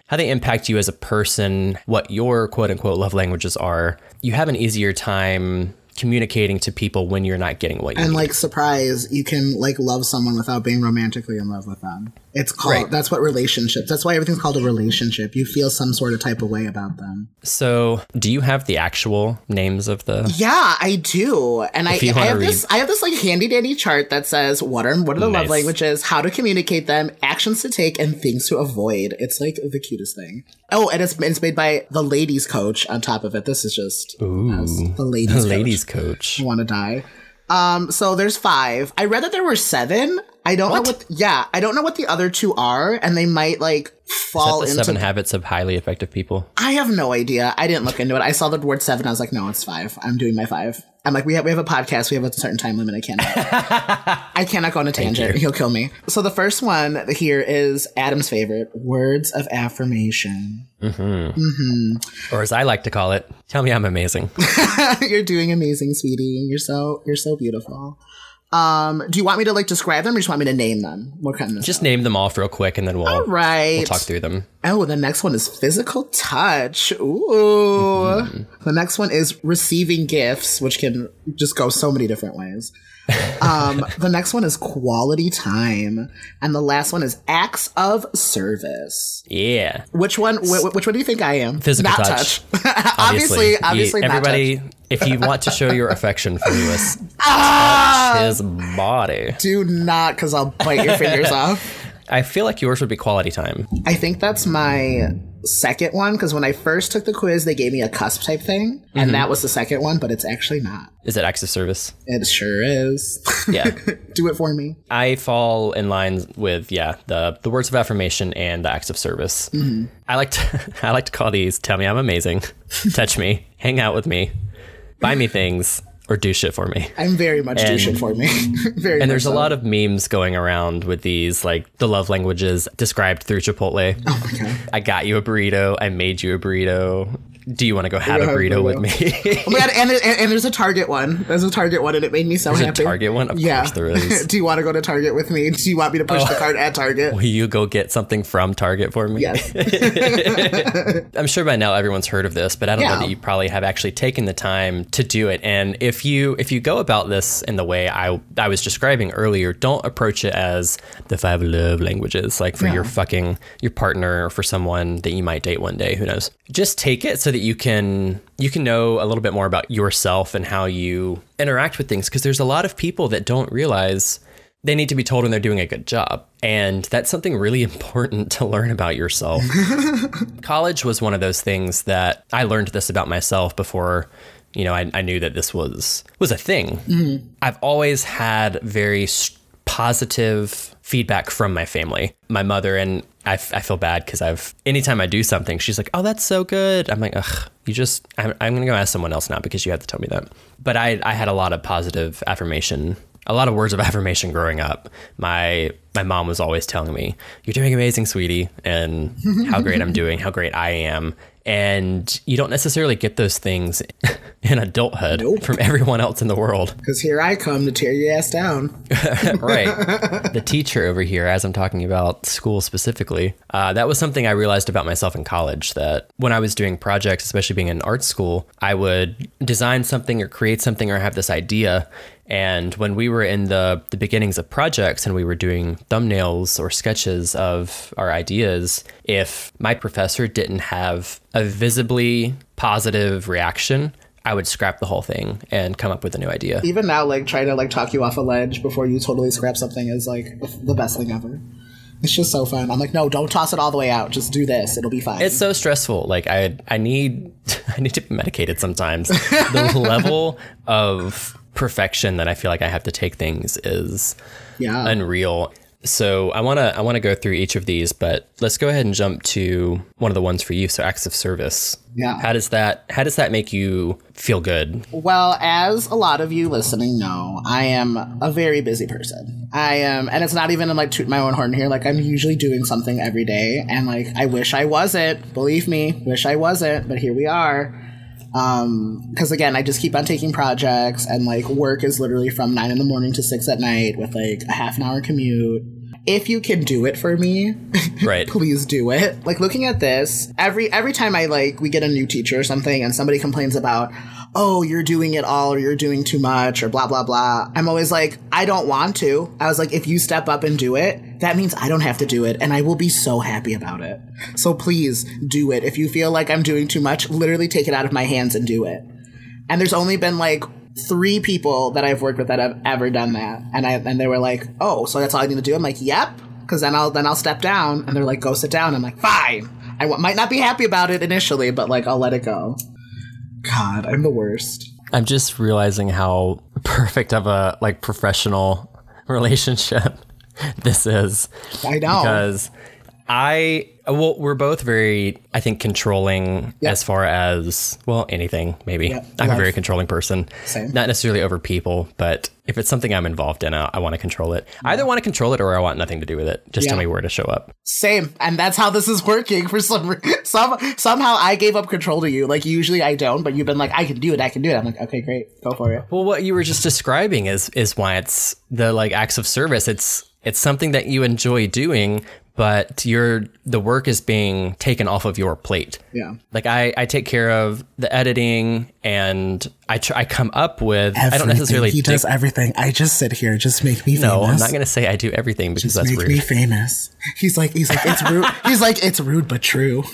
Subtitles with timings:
[0.07, 4.31] how they impact you as a person what your quote unquote love languages are you
[4.31, 8.05] have an easier time communicating to people when you're not getting what you want.
[8.05, 8.17] And need.
[8.17, 12.13] like surprise, you can like love someone without being romantically in love with them.
[12.33, 12.91] It's called Right.
[12.91, 13.89] that's what relationships.
[13.89, 15.35] That's why everything's called a relationship.
[15.35, 17.27] You feel some sort of type of way about them.
[17.43, 20.31] So, do you have the actual names of the?
[20.37, 21.63] Yeah, I do.
[21.73, 24.61] And I, I have read- this I have this like handy dandy chart that says
[24.63, 28.19] what are what are the love languages, how to communicate them, actions to take, and
[28.21, 29.15] things to avoid.
[29.19, 30.43] It's like the cutest thing.
[30.71, 33.45] Oh, and it's it's made by the ladies coach on top of it.
[33.45, 36.39] This is just has the ladies The ladies coach.
[36.41, 37.03] want to die.
[37.49, 38.93] Um, so there's five.
[38.97, 40.19] I read that there were seven.
[40.45, 41.03] I don't know what.
[41.09, 44.67] Yeah, I don't know what the other two are, and they might like fall The
[44.67, 44.83] into.
[44.83, 46.47] seven habits of highly effective people.
[46.57, 47.53] I have no idea.
[47.57, 48.21] I didn't look into it.
[48.21, 49.05] I saw the word seven.
[49.07, 49.97] I was like, no, it's five.
[50.01, 50.81] I'm doing my five.
[51.05, 52.11] I'm like, we have we have a podcast.
[52.11, 52.93] We have a certain time limit.
[52.93, 53.25] I cannot.
[54.35, 55.37] I cannot go on a tangent.
[55.37, 55.91] He'll kill me.
[56.07, 60.67] So the first one here is Adam's favorite: words of affirmation.
[60.81, 61.39] Mm-hmm.
[61.39, 62.35] Mm-hmm.
[62.35, 64.29] Or as I like to call it, tell me I'm amazing.
[65.01, 66.45] you're doing amazing, sweetie.
[66.49, 67.97] You're so you're so beautiful.
[68.51, 70.81] Um, do you want me to like describe them, or just want me to name
[70.81, 71.13] them?
[71.19, 73.77] What kind of Just name them off real quick and then we'll, right?
[73.77, 74.45] we'll talk through them.
[74.63, 76.91] Oh, the next one is physical touch.
[76.93, 78.45] Ooh.
[78.65, 82.71] The next one is receiving gifts, which can just go so many different ways.
[83.41, 86.09] Um, the next one is quality time,
[86.41, 89.23] and the last one is acts of service.
[89.27, 89.83] Yeah.
[89.91, 90.37] Which one?
[90.37, 91.59] Wh- which one do you think I am?
[91.59, 92.41] Physical not touch.
[92.97, 94.27] obviously, You- obviously, not touch.
[94.27, 98.13] everybody, if you want to show your affection for Lewis, Ah!
[98.15, 98.41] touch his
[98.75, 99.35] body.
[99.39, 101.78] Do not, because I'll bite your fingers off.
[102.09, 103.67] I feel like yours would be quality time.
[103.85, 105.09] I think that's my
[105.43, 108.41] second one because when I first took the quiz, they gave me a cusp type
[108.41, 108.99] thing, Mm-hmm.
[108.99, 110.89] and that was the second one, but it's actually not.
[111.05, 111.93] Is it acts of service?
[112.07, 113.23] It sure is.
[113.47, 113.69] Yeah.
[114.15, 114.75] Do it for me.
[114.91, 118.97] I fall in line with yeah the the words of affirmation and the acts of
[118.97, 119.49] service.
[119.49, 119.85] Mm-hmm.
[120.07, 122.41] I like to I like to call these "Tell me I'm amazing,"
[122.93, 124.31] "Touch me," "Hang out with me,"
[124.99, 128.13] "Buy me things," or "Do shit for me." I'm very much do And- shit for
[128.15, 128.27] me.
[128.75, 129.01] very.
[129.01, 133.23] And there's a lot of memes going around with these like the love languages described
[133.23, 133.95] through Chipotle.
[134.07, 134.57] Oh my god.
[134.73, 135.77] I got you a burrito.
[135.79, 137.19] I made you a burrito.
[137.47, 138.89] Do you want to go have a have a burrito with me?
[139.47, 139.69] Oh my god!
[139.75, 141.23] And, and, and there's a Target one.
[141.27, 142.83] There's a Target one, and it made me so There's a happy.
[142.83, 143.29] Target one?
[143.31, 143.61] Of yeah.
[143.61, 144.23] course there is.
[144.23, 144.25] Oh.
[144.27, 145.49] do you want to go to Target with me?
[145.49, 146.39] Do you want me to push the oh.
[146.39, 147.13] cart at Target?
[147.13, 149.21] Will you go get something from Target for me?
[149.21, 149.53] Yes.
[151.15, 152.95] I'm sure by now everyone's heard of this, but I don't Yeah.
[152.95, 155.41] know that you probably have actually taken the time to do it.
[155.43, 159.11] And if you if you go about this in the way I I was describing
[159.11, 160.77] earlier, don't approach it as
[161.07, 162.73] the five love languages, like for Yeah.
[162.75, 165.95] your fucking your partner or for someone that you might date one day.
[165.95, 166.31] Who knows?
[166.51, 169.69] Just take it so that you can you can know a little bit more about
[169.69, 172.09] yourself and how you interact with things.
[172.09, 174.19] Because there's a lot of people that don't realize
[174.63, 176.25] they need to be told when they're doing a good job.
[176.43, 179.43] And that's something really important to learn about yourself.
[180.41, 184.09] College was one of those things that I learned this about myself before,
[184.53, 186.77] you know, I, I knew that this was was a thing.
[186.87, 187.27] Mm-hmm.
[187.41, 189.07] I've always had very
[189.65, 192.15] positive feedback from my family.
[192.29, 195.77] My mother and I, f- I feel bad because I've anytime I do something, she's
[195.77, 198.91] like, "Oh, that's so good." I'm like, "Ugh, you just." I'm, I'm gonna go ask
[198.91, 200.29] someone else now because you have to tell me that.
[200.61, 202.95] But I I had a lot of positive affirmation,
[203.27, 204.89] a lot of words of affirmation growing up.
[205.17, 209.15] My my mom was always telling me, "You're doing amazing, sweetie," and
[209.47, 211.13] how great I'm doing, how great I am.
[211.49, 213.81] And you don't necessarily get those things
[214.43, 215.41] in adulthood Nope.
[215.41, 216.75] from everyone else in the world.
[216.77, 218.67] Because here I come to tear your ass down.
[219.39, 219.67] right.
[220.29, 224.31] The teacher over here, as I'm talking about school specifically, uh, that was something I
[224.31, 228.03] realized about myself in college that when I was doing projects, especially being in art
[228.03, 231.89] school, I would design something or create something or have this idea.
[232.29, 236.59] And when we were in the, the beginnings of projects and we were doing thumbnails
[236.59, 243.95] or sketches of our ideas, if my professor didn't have a visibly positive reaction,
[244.25, 246.61] I would scrap the whole thing and come up with a new idea.
[246.63, 249.57] Even now, like trying to like talk you off a ledge before you totally scrap
[249.57, 251.41] something is like the best thing ever.
[252.01, 252.69] It's just so fun.
[252.71, 254.11] I'm like, no, don't toss it all the way out.
[254.11, 254.77] Just do this.
[254.77, 255.21] It'll be fine.
[255.21, 256.05] It's so stressful.
[256.07, 257.33] Like I I need
[257.77, 259.07] I need to be medicated sometimes.
[259.09, 264.15] the level of perfection that I feel like I have to take things is
[264.59, 264.87] yeah.
[264.87, 265.53] unreal.
[265.83, 268.69] So I want to I want to go through each of these, but let's go
[268.69, 270.69] ahead and jump to one of the ones for you.
[270.69, 271.75] So acts of service.
[271.95, 272.17] Yeah.
[272.21, 274.85] How does that How does that make you feel good?
[274.91, 279.49] Well, as a lot of you listening know, I am a very busy person.
[279.51, 281.67] I am, and it's not even in like toot my own horn here.
[281.67, 285.33] Like I'm usually doing something every day, and like I wish I wasn't.
[285.33, 286.87] Believe me, wish I wasn't.
[286.87, 287.88] But here we are.
[288.33, 292.53] Um, because again, I just keep on taking projects, and like work is literally from
[292.53, 295.63] nine in the morning to six at night with like a half an hour commute.
[296.05, 297.55] If you can do it for me,
[298.03, 298.27] Right.
[298.27, 299.25] please do it.
[299.25, 302.43] Like looking at this, every every time I like we get a new teacher or
[302.43, 303.91] something and somebody complains about,
[304.33, 307.67] "Oh, you're doing it all or you're doing too much or blah blah blah." I'm
[307.67, 310.75] always like, "I don't want to." I was like, "If you step up and do
[310.75, 313.53] it, that means I don't have to do it and I will be so happy
[313.53, 313.99] about it."
[314.35, 315.63] So please do it.
[315.63, 318.35] If you feel like I'm doing too much, literally take it out of my hands
[318.35, 318.83] and do it.
[319.49, 320.43] And there's only been like
[320.87, 324.07] three people that I've worked with that have ever done that, and I and they
[324.07, 326.75] were like, "Oh, so that's all I need to do?" I'm like, "Yep," because then
[326.75, 329.83] I'll then I'll step down, and they're like, "Go sit down." I'm like, "Fine." I
[329.85, 332.57] w- might not be happy about it initially, but like I'll let it go.
[333.41, 334.69] God, I'm the worst.
[334.91, 338.73] I'm just realizing how perfect of a like professional
[339.07, 339.97] relationship
[340.63, 341.29] this is.
[341.63, 342.01] I know.
[342.01, 342.51] because
[343.07, 346.69] I well, we're both very, I think, controlling Yeah.
[346.69, 348.55] as far as well anything.
[348.67, 350.71] Maybe Yeah, I'm a very controlling person, Same.
[350.73, 353.97] not necessarily over people, but if it's something I'm involved in, I, I want to
[353.97, 354.47] control it.
[354.63, 356.43] I either want to control it or I want nothing to do with it.
[356.51, 357.51] Just tell me where to show up.
[357.63, 362.01] Same, and that's how this is working for some some somehow I gave up control
[362.01, 362.27] to you.
[362.27, 364.51] Like usually I don't, but you've been like, "I can do it, I can do
[364.51, 367.49] it." I'm like, "Okay, great, go for it." Well, what you were just describing is
[367.49, 369.67] is why it's the like acts of service.
[369.67, 372.03] It's it's something that you enjoy doing,
[372.35, 375.79] but your the work is being taken off of your plate.
[375.91, 376.15] Yeah.
[376.31, 381.17] Like I, I take care of the editing and I I come up with I
[381.17, 382.53] don't necessarily He dig- does everything.
[382.55, 384.29] I just sit here, just make me no, famous.
[384.29, 386.07] I'm not gonna say I do everything because that's make rude.
[386.07, 386.95] me famous.
[387.17, 388.25] He's like, he's like, it's rude.
[388.45, 389.83] he's like, it's rude but true.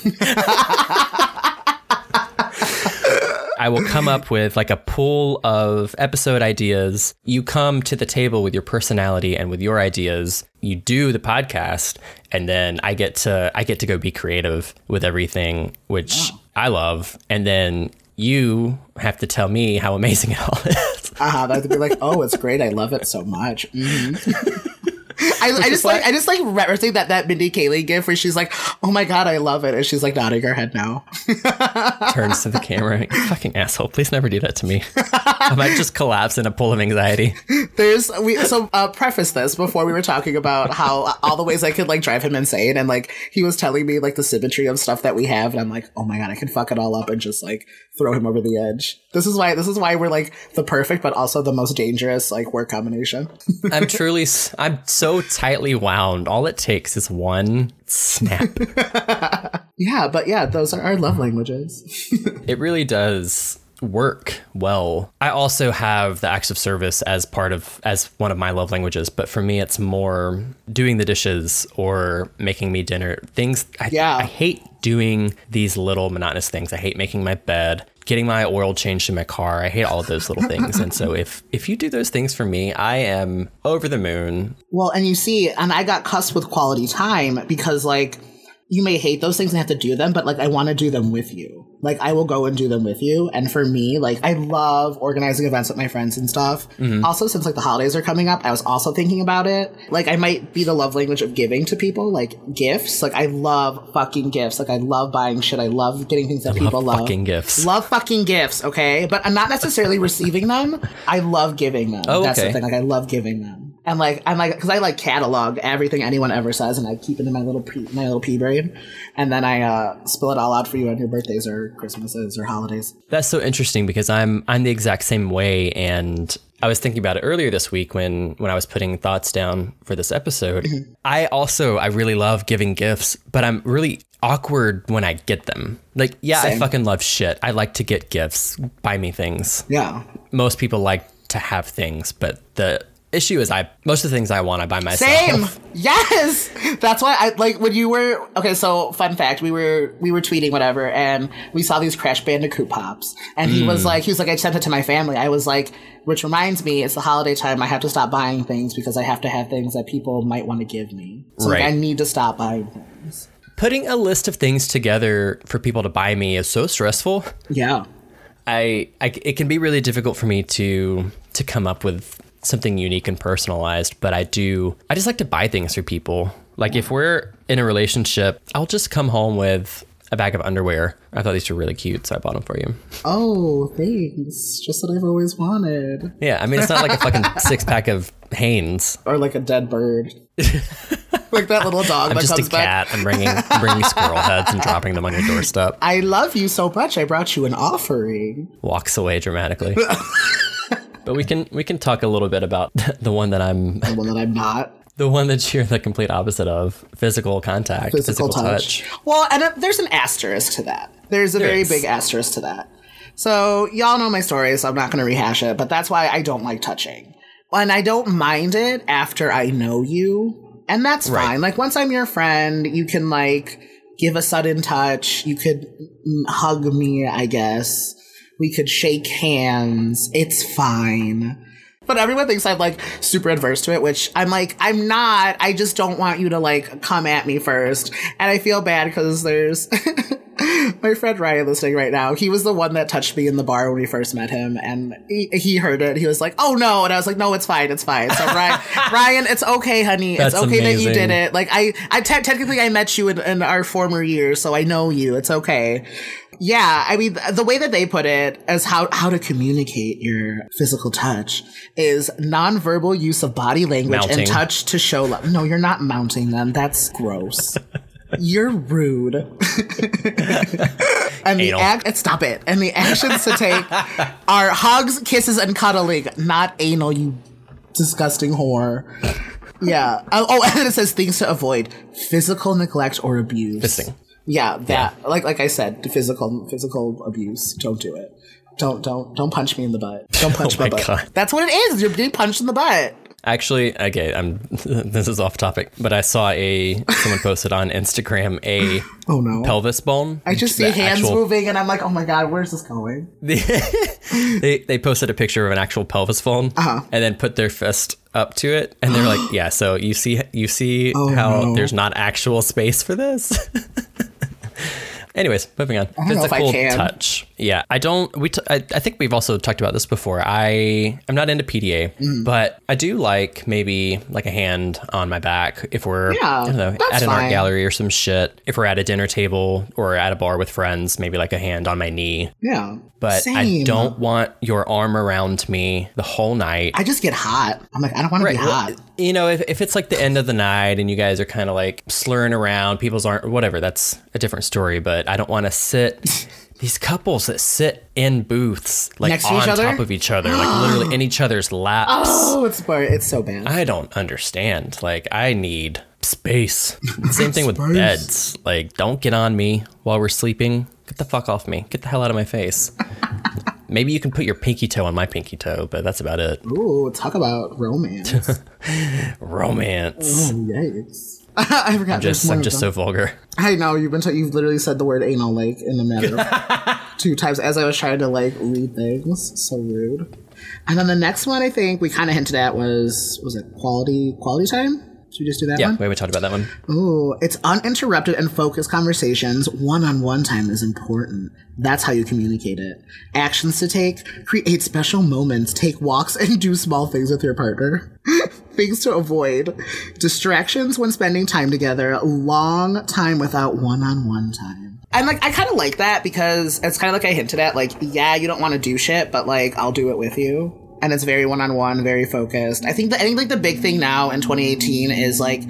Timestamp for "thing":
112.51-112.63, 357.31-357.45, 413.59-413.79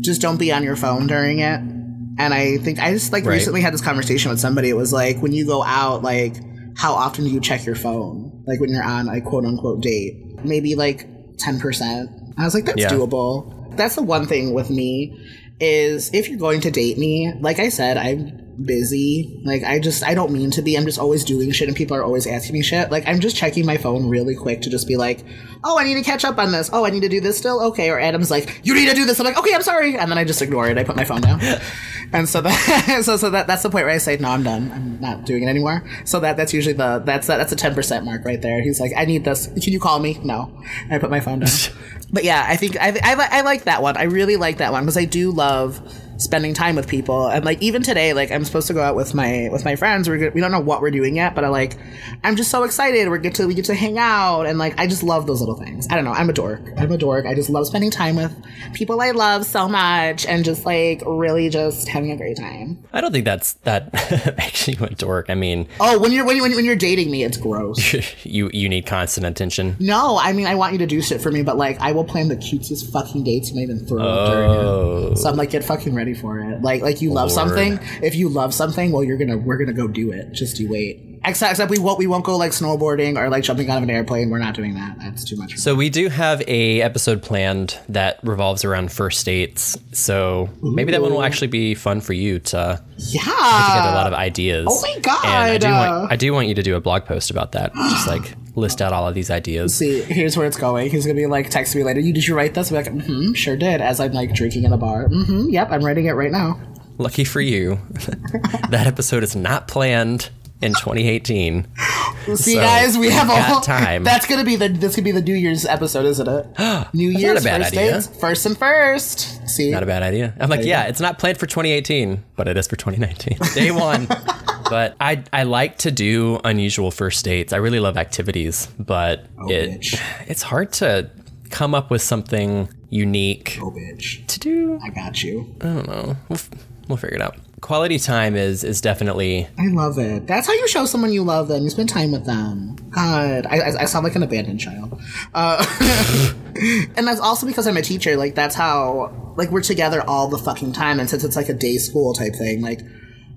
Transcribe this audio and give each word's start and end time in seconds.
just 0.00 0.20
don't 0.20 0.38
be 0.38 0.52
on 0.52 0.62
your 0.62 0.76
phone 0.76 1.06
during 1.06 1.40
it. 1.40 1.60
And 2.20 2.34
I 2.34 2.56
think 2.58 2.80
I 2.80 2.92
just 2.92 3.12
like 3.12 3.24
Right. 3.24 3.34
recently 3.34 3.60
had 3.60 3.72
this 3.74 3.80
conversation 3.80 4.30
with 4.30 4.40
somebody. 4.40 4.68
It 4.70 4.76
was 4.76 4.92
like 4.92 5.18
when 5.18 5.32
you 5.32 5.46
go 5.46 5.62
out, 5.62 6.02
like 6.02 6.36
how 6.76 6.94
often 6.94 7.24
do 7.24 7.30
you 7.30 7.40
check 7.40 7.66
your 7.66 7.74
phone? 7.74 8.42
Like 8.46 8.60
when 8.60 8.70
you're 8.70 8.82
on 8.84 9.08
a 9.08 9.20
quote 9.20 9.44
unquote 9.44 9.82
date, 9.82 10.14
maybe 10.44 10.74
like 10.74 11.06
ten 11.38 11.60
percent. 11.60 12.10
I 12.38 12.44
was 12.44 12.54
like, 12.54 12.64
that's 12.64 12.80
Yeah. 12.80 12.90
doable. 12.90 13.76
That's 13.76 13.94
the 13.96 14.02
one 14.02 14.26
thing 14.26 14.54
with 14.54 14.70
me 14.70 15.18
is 15.60 16.10
if 16.14 16.28
you're 16.28 16.38
going 16.38 16.60
to 16.62 16.70
date 16.70 16.98
me, 16.98 17.32
like 17.40 17.58
I 17.58 17.68
said, 17.68 17.96
I'm 17.96 18.44
busy. 18.64 19.40
Like 19.44 19.62
I 19.62 19.78
just 19.78 20.02
I 20.04 20.14
don't 20.14 20.32
mean 20.32 20.50
to 20.52 20.62
be. 20.62 20.76
I'm 20.76 20.84
just 20.84 20.98
always 20.98 21.24
doing 21.24 21.50
shit 21.52 21.68
and 21.68 21.76
people 21.76 21.96
are 21.96 22.02
always 22.02 22.26
asking 22.26 22.54
me 22.54 22.62
shit. 22.62 22.90
Like 22.90 23.06
I'm 23.06 23.20
just 23.20 23.36
checking 23.36 23.64
my 23.66 23.76
phone 23.76 24.08
really 24.08 24.34
quick 24.34 24.62
to 24.62 24.70
just 24.70 24.88
be 24.88 24.96
like, 24.96 25.24
"Oh, 25.64 25.78
I 25.78 25.84
need 25.84 25.94
to 25.94 26.02
catch 26.02 26.24
up 26.24 26.38
on 26.38 26.50
this. 26.52 26.68
Oh, 26.72 26.84
I 26.84 26.90
need 26.90 27.02
to 27.02 27.08
do 27.08 27.20
this 27.20 27.38
still." 27.38 27.60
Okay, 27.68 27.88
or 27.90 28.00
Adam's 28.00 28.30
like, 28.32 28.60
"You 28.64 28.74
need 28.74 28.88
to 28.88 28.94
do 28.94 29.04
this." 29.04 29.18
I'm 29.20 29.26
like, 29.26 29.38
"Okay, 29.38 29.54
I'm 29.54 29.62
sorry." 29.62 29.96
And 29.96 30.10
then 30.10 30.18
I 30.18 30.24
just 30.24 30.42
ignore 30.42 30.68
it. 30.68 30.76
I 30.78 30.82
put 30.84 30.96
my 30.96 31.04
phone 31.04 31.20
down. 31.20 31.40
and 32.12 32.28
so 32.28 32.40
that 32.40 33.00
so 33.04 33.16
so 33.16 33.30
that 33.30 33.46
that's 33.46 33.62
the 33.62 33.70
point 33.70 33.84
where 33.84 33.94
I 33.94 33.98
say, 33.98 34.16
"No, 34.16 34.30
I'm 34.30 34.42
done. 34.42 34.70
I'm 34.72 35.00
not 35.00 35.24
doing 35.24 35.42
it 35.42 35.46
anymore." 35.46 35.84
So 36.04 36.20
that 36.20 36.36
that's 36.36 36.54
usually 36.54 36.74
the 36.74 37.02
that's 37.04 37.26
that, 37.26 37.38
that's 37.38 37.52
a 37.52 37.56
10% 37.56 38.04
mark 38.04 38.24
right 38.24 38.40
there. 38.40 38.62
He's 38.62 38.80
like, 38.80 38.92
"I 38.96 39.04
need 39.04 39.24
this. 39.24 39.46
Can 39.46 39.72
you 39.72 39.80
call 39.80 39.98
me?" 39.98 40.18
No. 40.24 40.50
And 40.84 40.94
I 40.94 40.98
put 40.98 41.10
my 41.10 41.20
phone 41.20 41.40
down. 41.40 41.50
but 42.12 42.24
yeah, 42.24 42.44
I 42.48 42.56
think 42.56 42.76
I 42.80 42.88
I, 43.02 43.38
I 43.38 43.40
like 43.42 43.64
that 43.64 43.82
one. 43.82 43.96
I 43.96 44.04
really 44.04 44.36
like 44.36 44.58
that 44.58 44.72
one 44.72 44.84
because 44.84 44.96
I 44.96 45.04
do 45.04 45.30
love 45.30 45.80
spending 46.18 46.52
time 46.54 46.76
with 46.76 46.86
people. 46.88 47.28
And 47.28 47.44
like 47.44 47.62
even 47.62 47.82
today 47.82 48.12
like 48.12 48.30
i'm 48.30 48.44
supposed 48.44 48.66
to 48.68 48.74
go 48.74 48.82
out 48.82 48.96
with 48.96 49.14
my 49.14 49.48
with 49.52 49.64
my 49.64 49.76
friends. 49.76 50.08
We're 50.08 50.18
good, 50.18 50.34
we 50.34 50.40
don't 50.40 50.52
know 50.52 50.60
what 50.60 50.82
we're 50.82 50.90
doing 50.90 51.16
yet 51.16 51.34
but 51.34 51.44
i 51.44 51.48
like 51.48 51.76
i'm 52.24 52.36
just 52.36 52.50
so 52.50 52.64
excited. 52.64 53.08
We 53.08 53.18
get 53.20 53.34
to 53.36 53.46
we 53.46 53.54
get 53.54 53.64
to 53.66 53.74
hang 53.74 53.98
out. 53.98 54.42
And 54.46 54.58
like 54.58 54.78
i 54.78 54.86
just 54.86 55.02
love 55.02 55.26
those 55.26 55.40
little 55.40 55.56
things. 55.56 55.86
I 55.90 55.94
don't 55.94 56.04
know. 56.04 56.12
I'm 56.12 56.28
a 56.28 56.32
dork. 56.32 56.60
I'm 56.76 56.90
a 56.92 56.98
dork. 56.98 57.24
I 57.26 57.34
just 57.34 57.50
love 57.50 57.66
spending 57.66 57.90
time 57.90 58.16
with 58.16 58.34
people 58.74 59.00
i 59.00 59.12
love 59.12 59.46
so 59.46 59.68
much 59.68 60.26
and 60.26 60.44
just 60.44 60.66
like 60.66 61.02
really 61.06 61.48
just 61.48 61.88
having 61.88 62.10
a 62.10 62.16
great 62.16 62.36
time. 62.36 62.82
I 62.92 63.00
don't 63.00 63.12
think 63.12 63.24
that's 63.24 63.54
that 63.64 63.92
makes 64.38 64.68
you 64.68 64.76
a 64.84 64.90
dork. 64.94 65.30
I 65.30 65.34
mean, 65.34 65.68
oh 65.80 65.98
when 65.98 66.12
you're 66.12 66.24
when, 66.24 66.36
you, 66.36 66.42
when 66.42 66.64
you're 66.64 66.76
dating 66.76 67.10
me 67.10 67.22
it's 67.24 67.36
gross. 67.36 67.94
you 68.24 68.50
you 68.52 68.68
need 68.68 68.86
constant 68.86 69.26
attention. 69.26 69.76
no 69.78 70.18
i 70.20 70.32
mean 70.32 70.46
i 70.46 70.54
want 70.54 70.72
you 70.72 70.78
to 70.78 70.86
do 70.86 71.00
shit 71.00 71.20
for 71.20 71.30
me 71.30 71.42
but 71.42 71.56
like 71.56 71.78
i 71.80 71.92
will 71.92 72.04
plan 72.04 72.28
the 72.28 72.36
cutest 72.36 72.92
fucking 72.92 73.22
dates 73.24 73.50
you 73.50 73.56
might 73.56 73.62
even 73.62 73.78
throw 73.86 74.02
up 74.02 74.32
during 74.32 74.50
Oh. 74.50 75.12
it. 75.12 75.16
So 75.18 75.28
i'm 75.30 75.36
like 75.36 75.50
get 75.50 75.64
fucking 75.64 75.94
ready 75.94 76.07
for 76.14 76.38
it 76.38 76.62
like 76.62 76.82
like 76.82 77.00
you 77.00 77.10
love 77.12 77.30
Lord. 77.30 77.32
something 77.32 77.78
if 78.02 78.14
you 78.14 78.28
love 78.28 78.54
something 78.54 78.92
well 78.92 79.04
you're 79.04 79.16
gonna 79.18 79.36
we're 79.36 79.56
gonna 79.56 79.72
go 79.72 79.88
do 79.88 80.12
it 80.12 80.32
just 80.32 80.58
you 80.58 80.68
wait 80.68 81.04
except, 81.24 81.50
except 81.52 81.70
we 81.70 81.78
won't 81.78 81.98
we 81.98 82.06
won't 82.06 82.24
go 82.24 82.36
like 82.36 82.52
snowboarding 82.52 83.16
or 83.18 83.28
like 83.28 83.44
jumping 83.44 83.68
out 83.70 83.78
of 83.78 83.82
an 83.82 83.90
airplane 83.90 84.30
we're 84.30 84.38
not 84.38 84.54
doing 84.54 84.74
that 84.74 84.98
that's 84.98 85.24
too 85.24 85.36
much 85.36 85.56
So 85.58 85.74
we 85.74 85.90
do 85.90 86.08
have 86.08 86.42
a 86.46 86.80
episode 86.82 87.22
planned 87.22 87.78
that 87.88 88.20
revolves 88.22 88.64
around 88.64 88.92
first 88.92 89.24
dates. 89.24 89.76
So 89.92 90.48
maybe 90.62 90.92
that 90.92 91.02
one 91.02 91.12
will 91.12 91.22
actually 91.22 91.48
be 91.48 91.74
fun 91.74 92.00
for 92.00 92.12
you 92.12 92.38
to 92.40 92.82
yeah 92.96 93.24
get 93.24 93.92
a 93.92 93.94
lot 93.94 94.06
of 94.06 94.12
ideas. 94.12 94.66
Oh 94.70 94.80
my 94.82 95.00
God. 95.00 95.24
And 95.24 95.34
I 95.34 95.58
do 95.58 95.68
want 95.68 96.12
I 96.12 96.16
do 96.16 96.32
want 96.32 96.48
you 96.48 96.54
to 96.54 96.62
do 96.62 96.76
a 96.76 96.80
blog 96.80 97.04
post 97.04 97.30
about 97.30 97.52
that. 97.52 97.72
Just 97.74 98.06
like 98.06 98.34
list 98.58 98.82
out 98.82 98.92
all 98.92 99.06
of 99.08 99.14
these 99.14 99.30
ideas. 99.30 99.74
See, 99.74 100.00
here's 100.02 100.36
where 100.36 100.46
it's 100.46 100.56
going. 100.58 100.90
He's 100.90 101.06
gonna 101.06 101.14
be 101.16 101.26
like, 101.26 101.50
text 101.50 101.74
me 101.76 101.84
later. 101.84 102.00
You 102.00 102.12
did 102.12 102.26
you 102.26 102.34
write 102.36 102.54
this? 102.54 102.70
I'm 102.70 102.76
like, 102.76 102.86
mm-hmm, 102.86 103.32
sure 103.34 103.56
did. 103.56 103.80
As 103.80 104.00
I'm 104.00 104.12
like 104.12 104.34
drinking 104.34 104.64
in 104.64 104.72
a 104.72 104.76
bar. 104.78 105.08
Mm-hmm, 105.08 105.50
yep, 105.50 105.70
I'm 105.70 105.84
writing 105.84 106.06
it 106.06 106.12
right 106.12 106.30
now. 106.30 106.60
Lucky 106.98 107.24
for 107.24 107.40
you, 107.40 107.78
that 108.70 108.86
episode 108.86 109.22
is 109.22 109.36
not 109.36 109.68
planned 109.68 110.30
in 110.60 110.72
2018. 110.72 111.68
See, 112.34 112.54
So, 112.54 112.60
guys, 112.60 112.98
we 112.98 113.10
have 113.10 113.28
a 113.30 113.40
whole 113.40 113.60
time. 113.60 114.02
That's 114.04 114.26
gonna 114.26 114.42
be 114.44 114.56
the 114.56 114.68
this 114.68 114.96
could 114.96 115.04
be 115.04 115.12
the 115.12 115.22
New 115.22 115.34
Year's 115.34 115.64
episode, 115.64 116.04
isn't 116.06 116.26
it? 116.28 116.46
New 116.92 117.12
not 117.12 117.20
Year's 117.20 117.42
a 117.42 117.44
bad 117.44 117.62
first 117.62 117.76
idea. 117.76 117.92
dates, 117.92 118.06
first 118.20 118.46
and 118.46 118.58
first. 118.58 119.48
See, 119.48 119.70
Not 119.70 119.84
a 119.84 119.86
bad 119.86 120.02
idea. 120.02 120.34
I'm 120.40 120.50
like, 120.50 120.64
yeah, 120.64 120.84
it's 120.86 121.00
not 121.00 121.18
planned 121.20 121.38
for 121.38 121.46
2018, 121.46 122.24
but 122.36 122.48
it 122.48 122.56
is 122.56 122.66
for 122.66 122.74
2019. 122.76 123.38
Day 123.54 123.70
one. 123.70 124.08
but 124.68 124.96
I 125.00 125.24
I 125.32 125.44
like 125.44 125.78
to 125.78 125.90
do 125.90 126.40
unusual 126.44 126.90
first 126.90 127.24
dates. 127.24 127.52
I 127.52 127.56
really 127.56 127.80
love 127.80 127.96
activities, 127.96 128.66
but 128.78 129.26
it 129.48 129.80
bitch. 129.80 130.00
it's 130.26 130.42
hard 130.42 130.72
to 130.74 131.10
come 131.50 131.74
up 131.74 131.90
with 131.90 132.02
something 132.02 132.68
unique 132.90 133.58
oh 133.60 133.70
bitch, 133.70 134.26
to 134.26 134.38
do. 134.38 134.78
I 134.82 134.90
got 134.90 135.22
you. 135.22 135.54
I 135.60 135.64
don't 135.64 135.86
know. 135.86 136.16
We'll, 136.28 136.38
f- 136.38 136.50
we'll 136.88 136.96
figure 136.96 137.16
it 137.16 137.22
out. 137.22 137.36
Quality 137.60 137.98
time 137.98 138.36
is 138.36 138.62
is 138.62 138.80
definitely 138.80 139.48
I 139.58 139.66
love 139.68 139.98
it. 139.98 140.26
That's 140.26 140.46
how 140.46 140.52
you 140.52 140.68
show 140.68 140.86
someone 140.86 141.12
you 141.12 141.24
love 141.24 141.48
them. 141.48 141.64
You 141.64 141.70
spend 141.70 141.88
time 141.88 142.12
with 142.12 142.24
them. 142.24 142.76
God, 142.90 143.46
I, 143.46 143.58
I, 143.58 143.82
I 143.82 143.84
sound 143.86 144.04
like 144.04 144.14
an 144.14 144.22
abandoned 144.22 144.60
child. 144.60 145.00
Uh, 145.34 145.64
and 146.96 147.06
that's 147.06 147.20
also 147.20 147.46
because 147.46 147.66
I'm 147.66 147.76
a 147.76 147.82
teacher. 147.82 148.16
Like 148.16 148.36
that's 148.36 148.54
how 148.54 149.34
like 149.36 149.50
we're 149.50 149.60
together 149.60 150.02
all 150.02 150.28
the 150.28 150.38
fucking 150.38 150.72
time. 150.72 151.00
And 151.00 151.10
since 151.10 151.24
it's 151.24 151.36
like 151.36 151.48
a 151.48 151.54
day 151.54 151.78
school 151.78 152.14
type 152.14 152.34
thing, 152.36 152.60
like 152.62 152.80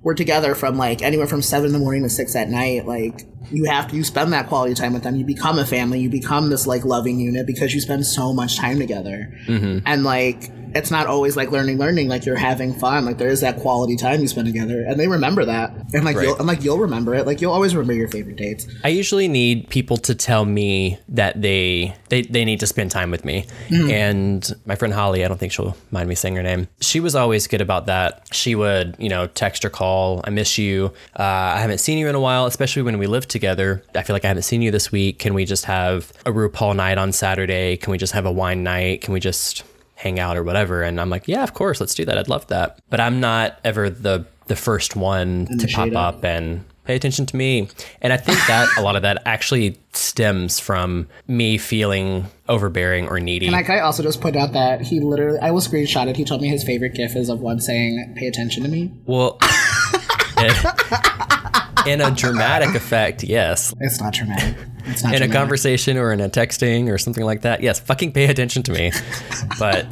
we're 0.02 0.14
together 0.14 0.54
from 0.54 0.76
like 0.76 1.02
anywhere 1.02 1.26
from 1.26 1.42
seven 1.42 1.66
in 1.68 1.72
the 1.72 1.78
morning 1.78 2.02
to 2.02 2.10
six 2.10 2.34
at 2.36 2.48
night. 2.48 2.86
Like 2.86 3.26
you 3.50 3.64
have 3.64 3.88
to 3.88 3.96
you 3.96 4.04
spend 4.04 4.32
that 4.32 4.48
quality 4.48 4.74
time 4.74 4.92
with 4.92 5.02
them. 5.02 5.16
You 5.16 5.24
become 5.24 5.58
a 5.58 5.66
family. 5.66 6.00
You 6.00 6.08
become 6.10 6.48
this 6.50 6.66
like 6.66 6.84
loving 6.84 7.18
unit 7.20 7.46
because 7.46 7.74
you 7.74 7.80
spend 7.80 8.06
so 8.06 8.32
much 8.32 8.56
time 8.56 8.78
together. 8.78 9.32
And 9.48 10.04
like 10.04 10.50
it's 10.74 10.90
not 10.90 11.06
always 11.06 11.36
like 11.36 11.50
learning, 11.50 11.76
learning. 11.76 12.08
Like 12.08 12.24
you're 12.24 12.34
having 12.34 12.72
fun. 12.72 13.04
Like 13.04 13.18
there 13.18 13.28
is 13.28 13.42
that 13.42 13.58
quality 13.58 13.94
time 13.94 14.20
you 14.22 14.28
spend 14.28 14.46
together, 14.46 14.82
and 14.88 14.98
they 14.98 15.06
remember 15.06 15.44
that. 15.44 15.70
And 15.92 16.02
like 16.02 16.16
Right. 16.16 16.28
you'll 16.28 16.36
and 16.38 16.46
like 16.46 16.64
you'll 16.64 16.78
remember 16.78 17.14
it. 17.14 17.26
Like 17.26 17.42
you'll 17.42 17.52
always 17.52 17.74
remember 17.76 17.92
your 17.92 18.08
favorite 18.08 18.36
dates. 18.36 18.66
I 18.82 18.88
usually 18.88 19.28
need 19.28 19.68
people 19.68 19.98
to 19.98 20.14
tell 20.14 20.46
me 20.46 20.98
that 21.10 21.42
they 21.42 21.94
they, 22.08 22.22
they 22.22 22.44
need 22.46 22.60
to 22.60 22.66
spend 22.66 22.90
time 22.90 23.10
with 23.10 23.24
me. 23.24 23.44
And 23.70 24.50
my 24.66 24.74
friend 24.74 24.92
Holly, 24.94 25.24
I 25.24 25.28
don't 25.28 25.38
think 25.38 25.52
she'll 25.52 25.76
mind 25.90 26.08
me 26.08 26.14
saying 26.14 26.36
her 26.36 26.42
name. 26.42 26.68
She 26.80 27.00
was 27.00 27.14
always 27.14 27.46
good 27.46 27.60
about 27.60 27.86
that. 27.86 28.26
She 28.32 28.54
would, 28.54 28.96
you 28.98 29.08
know, 29.08 29.26
text 29.26 29.64
or 29.64 29.70
call, 29.70 30.20
I 30.24 30.30
miss 30.30 30.56
you. 30.58 30.92
Uh, 31.18 31.22
I 31.22 31.58
haven't 31.60 31.78
seen 31.78 31.98
you 31.98 32.08
in 32.08 32.14
a 32.14 32.20
while, 32.20 32.46
especially 32.46 32.82
when 32.82 32.98
we 32.98 33.06
lived 33.06 33.30
together. 33.32 33.82
I 33.94 34.02
feel 34.02 34.14
like 34.14 34.24
I 34.24 34.28
haven't 34.28 34.44
seen 34.44 34.62
you 34.62 34.70
this 34.70 34.92
week. 34.92 35.18
Can 35.18 35.34
we 35.34 35.44
just 35.44 35.64
have 35.64 36.12
a 36.24 36.30
RuPaul 36.30 36.76
night 36.76 36.98
on 36.98 37.12
Saturday? 37.12 37.76
Can 37.76 37.90
we 37.90 37.98
just 37.98 38.12
have 38.12 38.26
a 38.26 38.32
wine 38.32 38.62
night? 38.62 39.00
Can 39.00 39.12
we 39.12 39.20
just 39.20 39.64
hang 39.96 40.20
out 40.20 40.36
or 40.36 40.44
whatever? 40.44 40.82
And 40.82 41.00
I'm 41.00 41.10
like, 41.10 41.26
yeah, 41.26 41.42
of 41.42 41.54
course, 41.54 41.80
let's 41.80 41.94
do 41.94 42.04
that. 42.04 42.18
I'd 42.18 42.28
love 42.28 42.46
that. 42.48 42.78
But 42.90 43.00
I'm 43.00 43.20
not 43.20 43.58
ever 43.64 43.90
the 43.90 44.26
the 44.46 44.56
first 44.56 44.96
one 44.96 45.46
to 45.46 45.66
pop 45.68 45.86
Initiate 45.86 45.96
up 45.96 46.24
and 46.24 46.64
pay 46.84 46.96
attention 46.96 47.26
to 47.26 47.36
me. 47.36 47.68
And 48.00 48.12
I 48.12 48.16
think 48.16 48.38
that 48.48 48.68
a 48.76 48.82
lot 48.82 48.96
of 48.96 49.02
that 49.02 49.22
actually 49.24 49.78
stems 49.92 50.58
from 50.58 51.06
me 51.28 51.58
feeling 51.58 52.26
overbearing 52.48 53.06
or 53.08 53.20
needy. 53.20 53.46
And 53.46 53.52
like 53.52 53.70
I 53.70 53.80
also 53.80 54.02
just 54.02 54.20
put 54.20 54.34
out 54.36 54.52
that 54.52 54.80
he 54.82 55.00
literally 55.00 55.38
I 55.38 55.52
will 55.52 55.60
screenshot 55.60 56.08
it. 56.08 56.16
He 56.16 56.24
told 56.24 56.42
me 56.42 56.48
his 56.48 56.64
favorite 56.64 56.94
gif 56.94 57.14
is 57.14 57.28
of 57.28 57.40
one 57.40 57.60
saying, 57.60 58.14
"Pay 58.16 58.26
attention 58.26 58.62
to 58.64 58.68
me." 58.68 58.90
well, 59.06 59.38
in 61.86 62.00
a 62.00 62.10
dramatic 62.10 62.74
effect, 62.74 63.22
yes. 63.22 63.74
It's 63.80 64.00
not 64.00 64.12
dramatic. 64.12 64.56
It's 64.84 65.04
not 65.04 65.14
In 65.14 65.22
a 65.22 65.28
conversation 65.28 65.96
or 65.96 66.12
in 66.12 66.20
a 66.20 66.28
texting 66.28 66.88
or 66.88 66.98
something 66.98 67.24
like 67.24 67.42
that, 67.42 67.62
yes, 67.62 67.78
fucking 67.80 68.12
pay 68.12 68.26
attention 68.26 68.62
to 68.64 68.72
me. 68.72 68.92
But 69.58 69.86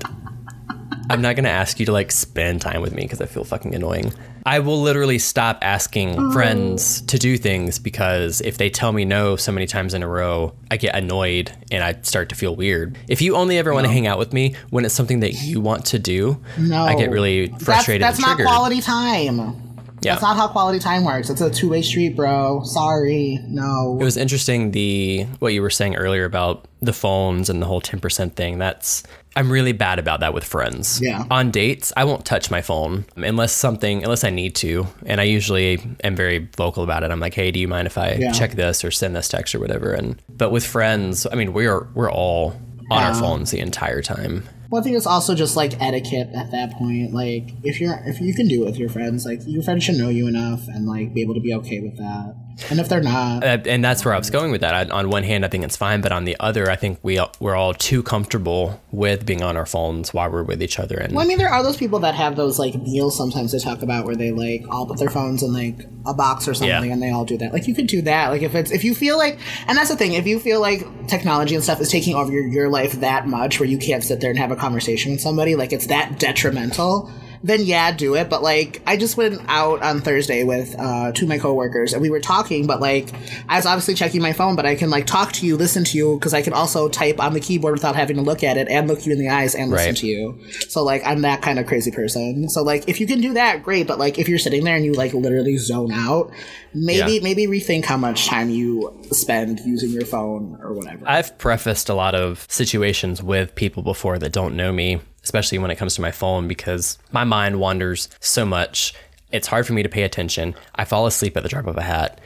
I'm 1.10 1.22
not 1.22 1.34
going 1.34 1.44
to 1.44 1.50
ask 1.50 1.80
you 1.80 1.86
to 1.86 1.92
like 1.92 2.12
spend 2.12 2.60
time 2.60 2.82
with 2.82 2.94
me 2.94 3.02
because 3.02 3.20
I 3.20 3.26
feel 3.26 3.44
fucking 3.44 3.74
annoying. 3.74 4.12
I 4.46 4.60
will 4.60 4.80
literally 4.80 5.18
stop 5.18 5.58
asking 5.60 6.16
oh. 6.18 6.32
friends 6.32 7.02
to 7.02 7.18
do 7.18 7.36
things 7.36 7.78
because 7.78 8.40
if 8.40 8.58
they 8.58 8.70
tell 8.70 8.92
me 8.92 9.04
no 9.04 9.36
so 9.36 9.52
many 9.52 9.66
times 9.66 9.92
in 9.92 10.02
a 10.02 10.08
row, 10.08 10.54
I 10.70 10.76
get 10.76 10.94
annoyed 10.94 11.52
and 11.70 11.84
I 11.84 12.00
start 12.02 12.28
to 12.30 12.34
feel 12.34 12.56
weird. 12.56 12.96
If 13.08 13.20
you 13.20 13.36
only 13.36 13.58
ever 13.58 13.74
want 13.74 13.86
to 13.86 13.92
hang 13.92 14.06
out 14.06 14.18
with 14.18 14.32
me 14.32 14.54
when 14.70 14.84
it's 14.84 14.94
something 14.94 15.20
that 15.20 15.34
you 15.34 15.60
want 15.60 15.86
to 15.86 15.98
do, 15.98 16.40
No, 16.56 16.82
I 16.84 16.94
get 16.94 17.10
really 17.10 17.48
frustrated 17.58 18.02
That's, 18.02 18.18
that's 18.18 18.30
and 18.30 18.38
not 18.38 18.46
quality 18.46 18.80
time. 18.80 19.69
Yeah. 20.02 20.12
That's 20.12 20.22
not 20.22 20.36
how 20.36 20.48
quality 20.48 20.78
time 20.78 21.04
works. 21.04 21.28
It's 21.30 21.40
a 21.40 21.50
two 21.50 21.68
way 21.68 21.82
street, 21.82 22.16
bro. 22.16 22.62
Sorry, 22.64 23.38
no. 23.46 23.98
It 24.00 24.04
was 24.04 24.16
interesting 24.16 24.70
the 24.70 25.24
what 25.40 25.52
you 25.52 25.62
were 25.62 25.70
saying 25.70 25.96
earlier 25.96 26.24
about 26.24 26.64
the 26.80 26.92
phones 26.92 27.50
and 27.50 27.60
the 27.60 27.66
whole 27.66 27.80
10% 27.82 28.32
thing. 28.34 28.58
That's 28.58 29.02
I'm 29.36 29.50
really 29.52 29.72
bad 29.72 29.98
about 29.98 30.20
that 30.20 30.34
with 30.34 30.42
friends. 30.44 31.00
Yeah. 31.02 31.24
On 31.30 31.50
dates, 31.50 31.92
I 31.96 32.04
won't 32.04 32.24
touch 32.24 32.50
my 32.50 32.62
phone 32.62 33.04
unless 33.16 33.52
something 33.52 34.02
unless 34.02 34.24
I 34.24 34.30
need 34.30 34.54
to, 34.56 34.86
and 35.06 35.20
I 35.20 35.24
usually 35.24 35.80
am 36.02 36.16
very 36.16 36.48
vocal 36.56 36.82
about 36.82 37.04
it. 37.04 37.10
I'm 37.10 37.20
like, 37.20 37.34
"Hey, 37.34 37.50
do 37.50 37.60
you 37.60 37.68
mind 37.68 37.86
if 37.86 37.96
I 37.98 38.14
Yeah. 38.14 38.32
check 38.32 38.52
this 38.52 38.84
or 38.84 38.90
send 38.90 39.14
this 39.14 39.28
text 39.28 39.54
or 39.54 39.60
whatever?" 39.60 39.92
And 39.92 40.20
but 40.28 40.50
with 40.50 40.64
friends, 40.64 41.26
I 41.30 41.36
mean, 41.36 41.52
we're 41.52 41.86
we're 41.94 42.10
all 42.10 42.54
on 42.90 43.02
our 43.04 43.14
phones 43.14 43.50
the 43.52 43.60
entire 43.60 44.02
time. 44.02 44.48
Well, 44.70 44.80
I 44.80 44.84
think 44.84 44.96
it's 44.96 45.06
also 45.06 45.34
just 45.34 45.56
like 45.56 45.80
etiquette 45.82 46.30
at 46.32 46.52
that 46.52 46.72
point. 46.74 47.12
Like, 47.12 47.50
if 47.64 47.80
you're 47.80 48.00
if 48.06 48.20
you 48.20 48.32
can 48.32 48.46
do 48.46 48.62
it 48.62 48.66
with 48.66 48.78
your 48.78 48.88
friends, 48.88 49.26
like 49.26 49.40
your 49.44 49.64
friends 49.64 49.82
should 49.82 49.96
know 49.96 50.08
you 50.08 50.28
enough 50.28 50.68
and 50.68 50.86
like 50.86 51.12
be 51.12 51.22
able 51.22 51.34
to 51.34 51.40
be 51.40 51.52
okay 51.54 51.80
with 51.80 51.96
that. 51.98 52.36
And 52.70 52.80
if 52.80 52.88
they're 52.88 53.00
not, 53.02 53.42
Uh, 53.44 53.58
and 53.66 53.84
that's 53.84 54.04
where 54.04 54.12
I 54.14 54.18
was 54.18 54.30
going 54.30 54.50
with 54.50 54.60
that. 54.60 54.74
I, 54.74 54.84
on 54.94 55.08
one 55.10 55.22
hand, 55.22 55.44
I 55.44 55.48
think 55.48 55.64
it's 55.64 55.76
fine, 55.76 56.00
but 56.00 56.12
on 56.12 56.24
the 56.24 56.36
other, 56.40 56.70
I 56.70 56.76
think 56.76 56.98
we 57.02 57.20
we're 57.38 57.54
all 57.56 57.72
too 57.74 58.02
comfortable 58.02 58.80
with 58.92 59.24
being 59.24 59.42
on 59.42 59.56
our 59.56 59.66
phones 59.66 60.12
while 60.12 60.30
we're 60.30 60.42
with 60.42 60.62
each 60.62 60.78
other. 60.78 60.96
And 60.96 61.14
well, 61.14 61.24
I 61.24 61.28
mean, 61.28 61.38
there 61.38 61.48
are 61.48 61.62
those 61.62 61.76
people 61.76 62.00
that 62.00 62.14
have 62.14 62.36
those 62.36 62.58
like 62.58 62.74
meals 62.74 63.16
sometimes 63.16 63.52
they 63.52 63.58
talk 63.58 63.82
about 63.82 64.04
where 64.06 64.16
they 64.16 64.30
like 64.32 64.64
all 64.68 64.86
put 64.86 64.98
their 64.98 65.10
phones 65.10 65.42
in 65.42 65.52
like 65.52 65.86
a 66.06 66.14
box 66.14 66.48
or 66.48 66.54
something 66.54 66.84
Yeah. 66.86 66.92
and 66.92 67.02
they 67.02 67.10
all 67.10 67.24
do 67.24 67.38
that. 67.38 67.52
Like 67.52 67.66
you 67.68 67.74
could 67.74 67.86
do 67.86 68.02
that. 68.02 68.28
Like 68.30 68.42
if 68.42 68.54
it's 68.54 68.70
if 68.70 68.84
you 68.84 68.94
feel 68.94 69.16
like, 69.16 69.38
and 69.66 69.76
that's 69.78 69.90
the 69.90 69.96
thing, 69.96 70.12
if 70.14 70.26
you 70.26 70.38
feel 70.40 70.60
like 70.60 71.06
technology 71.06 71.54
and 71.54 71.62
stuff 71.64 71.80
is 71.80 71.88
taking 71.90 72.14
over 72.14 72.32
your 72.32 72.46
your 72.46 72.68
life 72.68 73.00
that 73.00 73.26
much 73.26 73.60
where 73.60 73.68
you 73.68 73.78
can't 73.78 74.02
sit 74.04 74.20
there 74.20 74.30
and 74.30 74.38
have 74.38 74.50
a 74.50 74.56
conversation 74.56 75.12
with 75.12 75.20
somebody, 75.20 75.54
like 75.56 75.72
it's 75.72 75.86
that 75.86 76.18
detrimental. 76.18 77.10
Then 77.42 77.62
yeah, 77.64 77.90
do 77.92 78.16
it. 78.16 78.28
But 78.28 78.42
like, 78.42 78.82
I 78.86 78.98
just 78.98 79.16
went 79.16 79.40
out 79.48 79.82
on 79.82 80.00
Thursday 80.02 80.44
with 80.44 80.74
uh, 80.78 81.12
two 81.12 81.24
of 81.24 81.28
my 81.30 81.38
coworkers, 81.38 81.94
and 81.94 82.02
we 82.02 82.10
were 82.10 82.20
talking. 82.20 82.66
But 82.66 82.80
like, 82.80 83.08
I 83.48 83.56
was 83.56 83.64
obviously 83.64 83.94
checking 83.94 84.20
my 84.20 84.34
phone, 84.34 84.56
but 84.56 84.66
I 84.66 84.74
can 84.74 84.90
like 84.90 85.06
talk 85.06 85.32
to 85.32 85.46
you, 85.46 85.56
listen 85.56 85.84
to 85.84 85.96
you, 85.96 86.16
because 86.18 86.34
I 86.34 86.42
can 86.42 86.52
also 86.52 86.88
type 86.90 87.18
on 87.18 87.32
the 87.32 87.40
keyboard 87.40 87.72
without 87.72 87.96
having 87.96 88.16
to 88.16 88.22
look 88.22 88.44
at 88.44 88.58
it 88.58 88.68
and 88.68 88.88
look 88.88 89.06
you 89.06 89.12
in 89.12 89.18
the 89.18 89.30
eyes 89.30 89.54
and 89.54 89.70
listen 89.70 89.86
Right. 89.88 89.96
to 89.96 90.06
you. 90.06 90.38
So 90.68 90.84
like, 90.84 91.02
I'm 91.06 91.22
that 91.22 91.40
kind 91.40 91.58
of 91.58 91.66
crazy 91.66 91.90
person. 91.90 92.48
So 92.50 92.62
like, 92.62 92.88
if 92.88 93.00
you 93.00 93.06
can 93.06 93.22
do 93.22 93.32
that, 93.34 93.62
great. 93.62 93.86
But 93.86 93.98
like, 93.98 94.18
if 94.18 94.28
you're 94.28 94.38
sitting 94.38 94.64
there 94.64 94.76
and 94.76 94.84
you 94.84 94.92
like 94.92 95.14
literally 95.14 95.56
zone 95.56 95.92
out, 95.92 96.30
maybe 96.74 97.14
Yeah. 97.14 97.20
maybe 97.22 97.46
rethink 97.46 97.86
how 97.86 97.96
much 97.96 98.26
time 98.26 98.50
you 98.50 98.94
spend 99.12 99.60
using 99.60 99.90
your 99.90 100.04
phone 100.04 100.58
or 100.62 100.74
whatever. 100.74 101.08
I've 101.08 101.38
prefaced 101.38 101.88
a 101.88 101.94
lot 101.94 102.14
of 102.14 102.46
situations 102.50 103.22
with 103.22 103.54
people 103.54 103.82
before 103.82 104.18
that 104.18 104.32
don't 104.32 104.56
know 104.56 104.72
me, 104.72 105.00
especially 105.24 105.58
when 105.58 105.70
it 105.70 105.76
comes 105.76 105.94
to 105.94 106.00
my 106.00 106.10
phone, 106.10 106.48
because 106.48 106.98
my 107.12 107.24
mind 107.24 107.60
wanders 107.60 108.08
so 108.20 108.44
much. 108.44 108.94
It's 109.32 109.46
hard 109.46 109.66
for 109.66 109.72
me 109.72 109.82
to 109.82 109.88
pay 109.88 110.02
attention. 110.02 110.54
I 110.74 110.84
fall 110.84 111.06
asleep 111.06 111.36
at 111.36 111.42
the 111.42 111.48
drop 111.48 111.66
of 111.66 111.76
a 111.76 111.82
hat. 111.82 112.20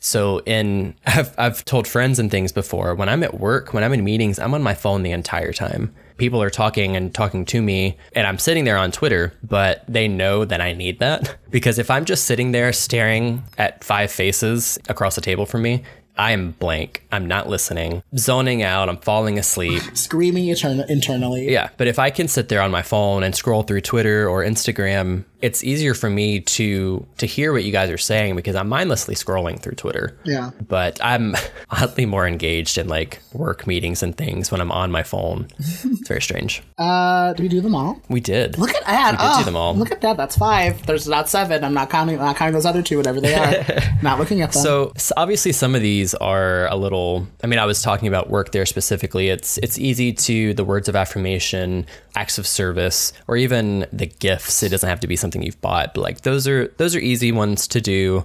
So 0.00 0.38
in 0.40 0.94
I've 1.06 1.34
I've 1.38 1.64
told 1.64 1.86
friends 1.86 2.18
and 2.18 2.30
things 2.30 2.52
before, 2.52 2.94
when 2.94 3.08
I'm 3.08 3.22
at 3.22 3.38
work, 3.38 3.72
when 3.72 3.84
I'm 3.84 3.92
in 3.92 4.02
meetings, 4.04 4.38
I'm 4.38 4.54
on 4.54 4.62
my 4.62 4.74
phone 4.74 5.02
the 5.02 5.12
entire 5.12 5.52
time. 5.52 5.94
People 6.16 6.42
are 6.42 6.50
talking 6.50 6.96
and 6.96 7.14
talking 7.14 7.46
to 7.46 7.62
me, 7.62 7.96
and 8.14 8.26
I'm 8.26 8.38
sitting 8.38 8.64
there 8.64 8.76
on 8.76 8.92
Twitter, 8.92 9.32
but 9.42 9.84
they 9.88 10.06
know 10.06 10.44
that 10.44 10.60
I 10.60 10.74
need 10.74 10.98
that 10.98 11.36
because 11.50 11.78
if 11.78 11.90
I'm 11.90 12.04
just 12.04 12.26
sitting 12.26 12.52
there 12.52 12.72
staring 12.74 13.42
at 13.56 13.84
five 13.84 14.10
faces 14.10 14.78
across 14.88 15.14
the 15.14 15.22
table 15.22 15.46
from 15.46 15.62
me, 15.62 15.82
I 16.20 16.32
am 16.32 16.50
blank. 16.52 17.02
I'm 17.10 17.26
not 17.26 17.48
listening, 17.48 18.02
zoning 18.14 18.62
out, 18.62 18.90
I'm 18.90 18.98
falling 18.98 19.38
asleep. 19.38 19.82
Screaming 19.94 20.44
etern- 20.44 20.86
internally. 20.90 21.50
Yeah, 21.50 21.70
but 21.78 21.86
if 21.86 21.98
I 21.98 22.10
can 22.10 22.28
sit 22.28 22.50
there 22.50 22.60
on 22.60 22.70
my 22.70 22.82
phone 22.82 23.22
and 23.22 23.34
scroll 23.34 23.62
through 23.62 23.80
Twitter 23.80 24.28
or 24.28 24.44
Instagram, 24.44 25.24
it's 25.42 25.64
easier 25.64 25.94
for 25.94 26.10
me 26.10 26.40
to 26.40 27.06
to 27.18 27.26
hear 27.26 27.52
what 27.52 27.64
you 27.64 27.72
guys 27.72 27.90
are 27.90 27.98
saying 27.98 28.36
because 28.36 28.54
I'm 28.54 28.68
mindlessly 28.68 29.14
scrolling 29.14 29.60
through 29.60 29.74
Twitter. 29.74 30.18
Yeah. 30.24 30.50
But 30.66 31.00
I'm 31.02 31.34
oddly 31.70 32.06
more 32.06 32.26
engaged 32.26 32.78
in 32.78 32.88
like 32.88 33.20
work 33.32 33.66
meetings 33.66 34.02
and 34.02 34.16
things 34.16 34.50
when 34.50 34.60
I'm 34.60 34.72
on 34.72 34.90
my 34.90 35.02
phone. 35.02 35.48
It's 35.58 36.08
very 36.08 36.20
strange. 36.20 36.62
Uh, 36.78 37.32
do 37.32 37.42
we 37.42 37.48
do 37.48 37.60
them 37.60 37.74
all? 37.74 38.00
We 38.08 38.20
did. 38.20 38.58
Look 38.58 38.74
at 38.74 38.84
that. 38.84 39.12
We 39.12 39.16
did 39.18 39.24
oh, 39.24 39.38
do 39.38 39.44
them 39.44 39.56
all. 39.56 39.74
Look 39.74 39.92
at 39.92 40.00
that. 40.02 40.16
That's 40.16 40.36
five. 40.36 40.84
There's 40.86 41.08
not 41.08 41.28
seven. 41.28 41.64
I'm 41.64 41.74
not 41.74 41.90
counting. 41.90 42.18
I'm 42.18 42.26
not 42.26 42.36
counting 42.36 42.54
those 42.54 42.66
other 42.66 42.82
two, 42.82 42.98
whatever 42.98 43.20
they 43.20 43.34
are. 43.34 43.64
not 44.02 44.18
looking 44.18 44.42
at 44.42 44.52
them. 44.52 44.62
So, 44.62 44.92
s 44.96 45.12
obviously 45.16 45.52
some 45.52 45.74
of 45.74 45.82
these 45.82 46.14
are 46.14 46.66
a 46.68 46.76
little 46.76 47.26
I 47.42 47.46
mean 47.46 47.58
I 47.58 47.66
was 47.66 47.82
talking 47.82 48.08
about 48.08 48.28
work 48.30 48.52
there 48.52 48.66
specifically. 48.66 49.28
It's 49.28 49.58
it's 49.58 49.78
easy 49.78 50.12
to 50.12 50.54
the 50.54 50.64
words 50.64 50.88
of 50.88 50.96
affirmation, 50.96 51.86
acts 52.14 52.38
of 52.38 52.46
service, 52.46 53.12
or 53.26 53.36
even 53.36 53.86
the 53.92 54.06
gifts. 54.06 54.62
It 54.62 54.68
doesn't 54.68 54.88
have 54.88 55.00
to 55.00 55.06
be 55.06 55.16
something 55.16 55.29
you've 55.36 55.60
bought, 55.60 55.94
but 55.94 56.00
like 56.00 56.20
those 56.22 56.46
are 56.48 56.68
those 56.76 56.94
are 56.94 57.00
easy 57.00 57.32
ones 57.32 57.68
to 57.68 57.80
do 57.80 58.24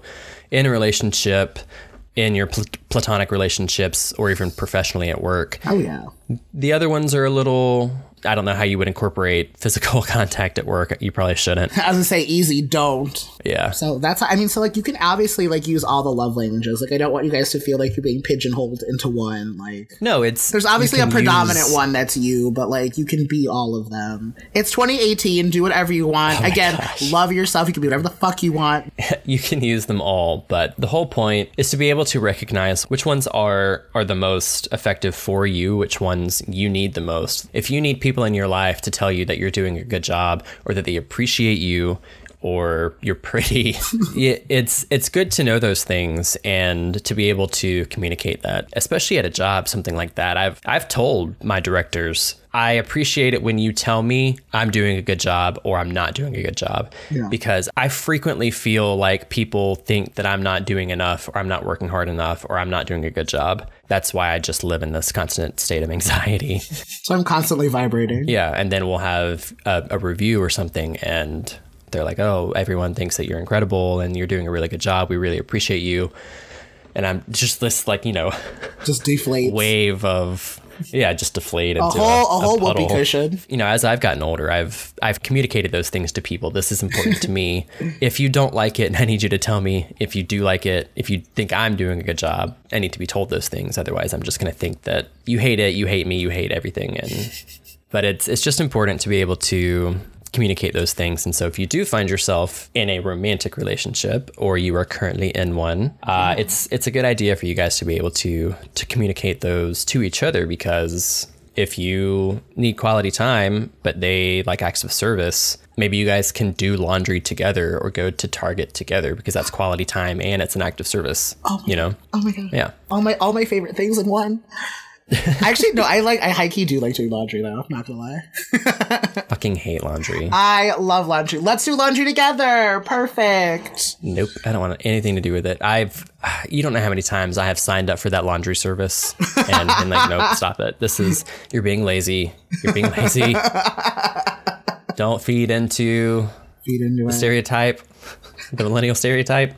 in 0.51 0.65
a 0.65 0.69
relationship, 0.69 1.59
in 2.15 2.35
your 2.35 2.47
pl- 2.47 2.63
platonic 2.89 3.31
relationships 3.31 4.13
or 4.13 4.31
even 4.31 4.51
professionally 4.51 5.09
at 5.09 5.21
work. 5.21 5.59
oh 5.65 5.77
yeah. 5.77 6.05
The 6.53 6.73
other 6.73 6.89
ones 6.89 7.13
are 7.13 7.25
a 7.25 7.29
little 7.29 7.91
I 8.25 8.35
don't 8.35 8.45
know 8.45 8.53
how 8.53 8.63
you 8.63 8.77
would 8.77 8.87
incorporate 8.87 9.57
physical 9.57 10.01
contact 10.15 10.57
at 10.57 10.65
work. 10.65 10.97
You 10.99 11.11
probably 11.11 11.35
shouldn't. 11.35 11.77
I 11.77 11.87
was 11.87 11.95
gonna 11.95 12.03
say 12.03 12.21
easy. 12.23 12.61
Don't. 12.61 13.29
Yeah. 13.43 13.71
So 13.71 13.99
that's. 13.99 14.21
I 14.21 14.35
mean, 14.35 14.49
so 14.49 14.59
like 14.61 14.75
you 14.77 14.83
can 14.83 14.97
obviously 14.97 15.47
like 15.47 15.67
use 15.67 15.83
all 15.83 16.03
the 16.03 16.11
love 16.11 16.35
languages. 16.35 16.81
Like 16.81 16.91
I 16.91 16.97
don't 16.97 17.11
want 17.11 17.25
you 17.25 17.31
guys 17.31 17.51
to 17.51 17.59
feel 17.59 17.77
like 17.77 17.95
you're 17.95 18.03
being 18.03 18.21
pigeonholed 18.21 18.83
into 18.87 19.09
one. 19.09 19.57
Like 19.57 19.91
No, 20.01 20.23
it's 20.23 20.51
there's 20.51 20.65
obviously 20.65 20.99
a 20.99 21.07
predominant 21.07 21.65
use- 21.67 21.73
one 21.73 21.91
that's 21.91 22.17
you, 22.17 22.51
but 22.51 22.69
like 22.69 22.97
you 22.97 23.05
can 23.05 23.27
be 23.27 23.47
all 23.47 23.75
of 23.75 23.89
them. 23.89 24.35
It's 24.53 24.71
2018. 24.71 25.49
Do 25.49 25.61
whatever 25.61 25.93
you 25.93 26.07
want. 26.07 26.41
Oh 26.41 26.45
Again, 26.45 26.79
love 27.11 27.31
yourself. 27.31 27.67
You 27.67 27.73
can 27.73 27.81
be 27.81 27.87
whatever 27.87 28.03
the 28.03 28.09
fuck 28.09 28.41
you 28.43 28.53
want. 28.53 28.91
you 29.25 29.39
can 29.39 29.63
use 29.63 29.85
them 29.85 30.01
all 30.01 30.45
but 30.47 30.75
the 30.77 30.87
whole 30.87 31.05
point 31.05 31.49
is 31.57 31.69
to 31.71 31.77
be 31.77 31.89
able 31.89 32.05
to 32.05 32.19
recognize 32.19 32.83
which 32.83 33.05
ones 33.05 33.27
are 33.27 33.85
are 33.93 34.03
the 34.05 34.15
most 34.15 34.67
effective 34.71 35.15
for 35.15 35.45
you 35.45 35.75
which 35.75 35.99
ones 35.99 36.41
you 36.47 36.69
need 36.69 36.93
the 36.93 37.01
most 37.01 37.47
if 37.53 37.69
you 37.69 37.81
need 37.81 37.99
people 38.01 38.14
in 38.23 38.33
your 38.33 38.47
life 38.47 38.81
to 38.81 38.91
tell 38.91 39.11
you 39.11 39.25
that 39.25 39.37
you're 39.37 39.51
doing 39.51 39.77
a 39.77 39.83
good 39.83 40.03
job 40.03 40.43
or 40.65 40.73
that 40.73 40.85
they 40.85 40.95
appreciate 40.95 41.57
you 41.59 41.97
or 42.41 42.93
you're 43.01 43.15
pretty 43.15 43.75
it's 44.15 44.85
it's 44.89 45.09
good 45.09 45.31
to 45.31 45.43
know 45.43 45.57
those 45.57 45.83
things 45.83 46.37
and 46.43 47.03
to 47.03 47.15
be 47.15 47.29
able 47.29 47.47
to 47.47 47.85
communicate 47.87 48.41
that 48.43 48.67
especially 48.73 49.17
at 49.17 49.25
a 49.25 49.29
job 49.29 49.67
something 49.67 49.95
like 49.95 50.15
that 50.15 50.37
i've 50.37 50.59
i've 50.65 50.87
told 50.87 51.41
my 51.43 51.59
directors 51.59 52.35
I 52.53 52.71
appreciate 52.71 53.33
it 53.33 53.43
when 53.43 53.57
you 53.57 53.73
tell 53.73 54.01
me 54.01 54.37
I'm 54.53 54.71
doing 54.71 54.95
a 54.95 55.01
good 55.01 55.19
job 55.19 55.59
or 55.65 55.77
I'm 55.77 55.91
not 55.91 56.13
doing 56.15 56.37
a 56.37 56.41
good 56.41 56.55
job 56.55 56.93
Yeah. 57.11 57.27
because 57.27 57.67
I 57.75 57.89
frequently 57.89 58.49
feel 58.49 58.95
like 58.95 59.27
people 59.29 59.75
think 59.75 60.15
that 60.15 60.25
I'm 60.25 60.41
not 60.41 60.63
doing 60.65 60.89
enough 60.89 61.27
or 61.27 61.37
I'm 61.37 61.49
not 61.49 61.65
working 61.65 61.89
hard 61.89 62.07
enough 62.07 62.45
or 62.47 62.57
I'm 62.57 62.69
not 62.69 62.87
doing 62.87 63.03
a 63.03 63.09
good 63.09 63.27
job. 63.27 63.69
That's 63.87 64.13
why 64.13 64.33
I 64.33 64.39
just 64.39 64.63
live 64.63 64.81
in 64.83 64.93
this 64.93 65.11
constant 65.11 65.59
state 65.59 65.83
of 65.83 65.91
anxiety. 65.91 66.61
So 67.05 67.13
I'm 67.13 67.23
constantly 67.23 67.67
vibrating. 67.67 68.27
yeah. 68.27 68.51
And 68.55 68.71
then 68.71 68.87
we'll 68.87 68.97
have 68.97 69.53
a, 69.65 69.87
a 69.91 69.99
review 69.99 70.41
or 70.41 70.49
something 70.49 70.97
and 70.97 71.55
they're 71.91 72.03
like, 72.03 72.17
oh, 72.17 72.51
everyone 72.55 72.95
thinks 72.95 73.17
that 73.17 73.27
you're 73.27 73.37
incredible 73.37 73.99
and 73.99 74.17
you're 74.17 74.25
doing 74.25 74.47
a 74.47 74.51
really 74.51 74.67
good 74.67 74.81
job. 74.81 75.09
We 75.11 75.17
really 75.17 75.37
appreciate 75.37 75.83
you. 75.83 76.11
And 76.95 77.05
I'm 77.05 77.23
just 77.29 77.59
this, 77.59 77.87
like, 77.87 78.05
you 78.05 78.11
know, 78.13 78.31
Just 78.85 79.03
deflate. 79.03 79.53
wave 79.61 80.03
of. 80.03 80.59
Yeah, 80.91 81.13
just 81.13 81.33
deflate 81.33 81.77
into 81.77 81.87
a 81.87 81.91
whole 81.91 82.39
a, 82.39 82.45
whole 82.45 82.59
whoopee 82.59 82.87
cushion. 82.87 83.39
you 83.49 83.57
know, 83.57 83.65
as 83.65 83.83
I've 83.83 83.99
gotten 83.99 84.23
older, 84.23 84.51
I've 84.51 84.93
I've 85.01 85.21
communicated 85.23 85.71
those 85.71 85.89
things 85.89 86.11
to 86.13 86.21
people. 86.21 86.51
This 86.51 86.71
is 86.71 86.81
important 86.83 87.21
to 87.21 87.29
me. 87.31 87.67
If 88.01 88.19
you 88.19 88.29
don't 88.29 88.53
like 88.53 88.79
it, 88.79 88.99
I 88.99 89.05
need 89.05 89.23
you 89.23 89.29
to 89.29 89.37
tell 89.37 89.61
me. 89.61 89.93
If 89.99 90.15
you 90.15 90.23
do 90.23 90.43
like 90.43 90.65
it, 90.65 90.91
if 90.95 91.09
you 91.09 91.21
think 91.35 91.53
I'm 91.53 91.75
doing 91.75 91.99
a 91.99 92.03
good 92.03 92.17
job, 92.17 92.55
I 92.71 92.79
need 92.79 92.93
to 92.93 92.99
be 92.99 93.07
told 93.07 93.29
those 93.29 93.47
things. 93.47 93.77
Otherwise, 93.77 94.13
I'm 94.13 94.23
just 94.23 94.39
going 94.39 94.51
to 94.51 94.57
think 94.57 94.83
that 94.83 95.07
you 95.25 95.39
hate 95.39 95.59
it, 95.59 95.75
you 95.75 95.87
hate 95.87 96.07
me, 96.07 96.19
you 96.19 96.29
hate 96.29 96.51
everything. 96.51 96.97
And 96.99 97.43
but 97.91 98.03
it's 98.03 98.27
it's 98.27 98.41
just 98.41 98.59
important 98.59 99.01
to 99.01 99.09
be 99.09 99.21
able 99.21 99.37
to 99.37 99.99
communicate 100.35 100.73
those 100.73 100.93
things. 100.93 101.25
And 101.25 101.33
so, 101.33 101.47
if 101.47 101.57
you 101.57 101.65
do 101.65 101.85
find 101.85 102.09
yourself 102.09 102.69
in 102.75 102.89
a 102.89 102.99
romantic 102.99 103.57
relationship 103.57 104.29
or 104.37 104.57
you 104.57 104.75
are 104.75 104.85
currently 104.85 105.29
in 105.29 105.55
one, 105.55 105.97
uh, 106.03 106.35
it's 106.37 106.67
it's 106.71 106.85
a 106.85 106.91
good 106.91 107.05
idea 107.05 107.35
for 107.35 107.45
you 107.47 107.55
guys 107.55 107.77
to 107.79 107.85
be 107.85 107.95
able 107.95 108.11
to 108.11 108.55
to 108.75 108.85
communicate 108.85 109.41
those 109.41 109.83
to 109.85 110.03
each 110.03 110.21
other 110.21 110.45
because 110.45 111.27
if 111.55 111.79
you 111.79 112.41
need 112.55 112.73
quality 112.73 113.11
time, 113.11 113.71
but 113.81 114.01
they 114.01 114.43
like 114.43 114.61
acts 114.61 114.83
of 114.83 114.91
service, 114.91 115.57
maybe 115.77 115.95
you 115.97 116.05
guys 116.05 116.31
can 116.31 116.51
do 116.51 116.75
laundry 116.75 117.21
together 117.21 117.79
or 117.79 117.89
go 117.89 118.11
to 118.11 118.27
Target 118.27 118.73
together 118.73 119.15
because 119.15 119.33
that's 119.33 119.49
quality 119.49 119.85
time 119.85 120.19
and 120.21 120.41
it's 120.41 120.55
an 120.55 120.61
act 120.61 120.81
of 120.81 120.87
service. 120.87 121.35
you 121.65 121.75
know? 121.75 121.95
Oh 122.13 122.21
my 122.21 122.31
god. 122.31 122.49
Yeah. 122.51 122.71
All 122.91 123.01
my 123.01 123.15
all 123.15 123.33
my 123.33 123.45
favorite 123.45 123.75
things 123.75 123.97
in 123.97 124.07
one. 124.07 124.43
Actually, 125.41 125.73
no. 125.73 125.83
I 125.83 125.99
like 125.99 126.19
I 126.21 126.29
high 126.29 126.49
key 126.49 126.65
do 126.65 126.79
like 126.79 126.95
doing 126.95 127.11
laundry 127.11 127.41
though. 127.43 127.59
I'm 127.59 127.65
not 127.69 127.85
gonna 127.85 127.99
lie. 127.99 128.23
Fucking 129.29 129.55
hate 129.55 129.83
laundry. 129.83 130.29
I 130.31 130.73
love 130.79 131.05
laundry. 131.07 131.37
Let's 131.39 131.63
do 131.63 131.75
laundry 131.75 132.05
together. 132.05 132.81
Perfect. 132.85 133.97
Nope, 134.01 134.29
I 134.45 134.51
don't 134.51 134.61
want 134.61 134.81
anything 134.83 135.13
to 135.13 135.21
do 135.21 135.31
with 135.31 135.45
it. 135.45 135.61
I've, 135.61 136.05
you 136.49 136.63
don't 136.63 136.73
know 136.73 136.79
how 136.79 136.89
many 136.89 137.03
times 137.03 137.37
I 137.37 137.45
have 137.45 137.59
signed 137.59 137.91
up 137.91 137.99
for 137.99 138.09
that 138.09 138.25
laundry 138.25 138.55
service 138.55 139.13
and 139.49 139.69
been 139.79 139.89
like, 139.89 140.09
nope, 140.09 140.31
stop 140.35 140.59
it. 140.59 140.79
This 140.79 140.99
is 140.99 141.23
you're 141.53 141.61
being 141.61 141.83
lazy. 141.85 142.33
You're 142.63 142.73
being 142.73 142.89
lazy. 142.91 143.35
don't 144.95 145.21
feed 145.21 145.51
into 145.51 146.27
Feed 146.65 146.81
into 146.81 147.07
it. 147.07 147.11
stereotype, 147.13 147.79
the 148.53 148.63
millennial 148.63 148.95
stereotype. 148.95 149.53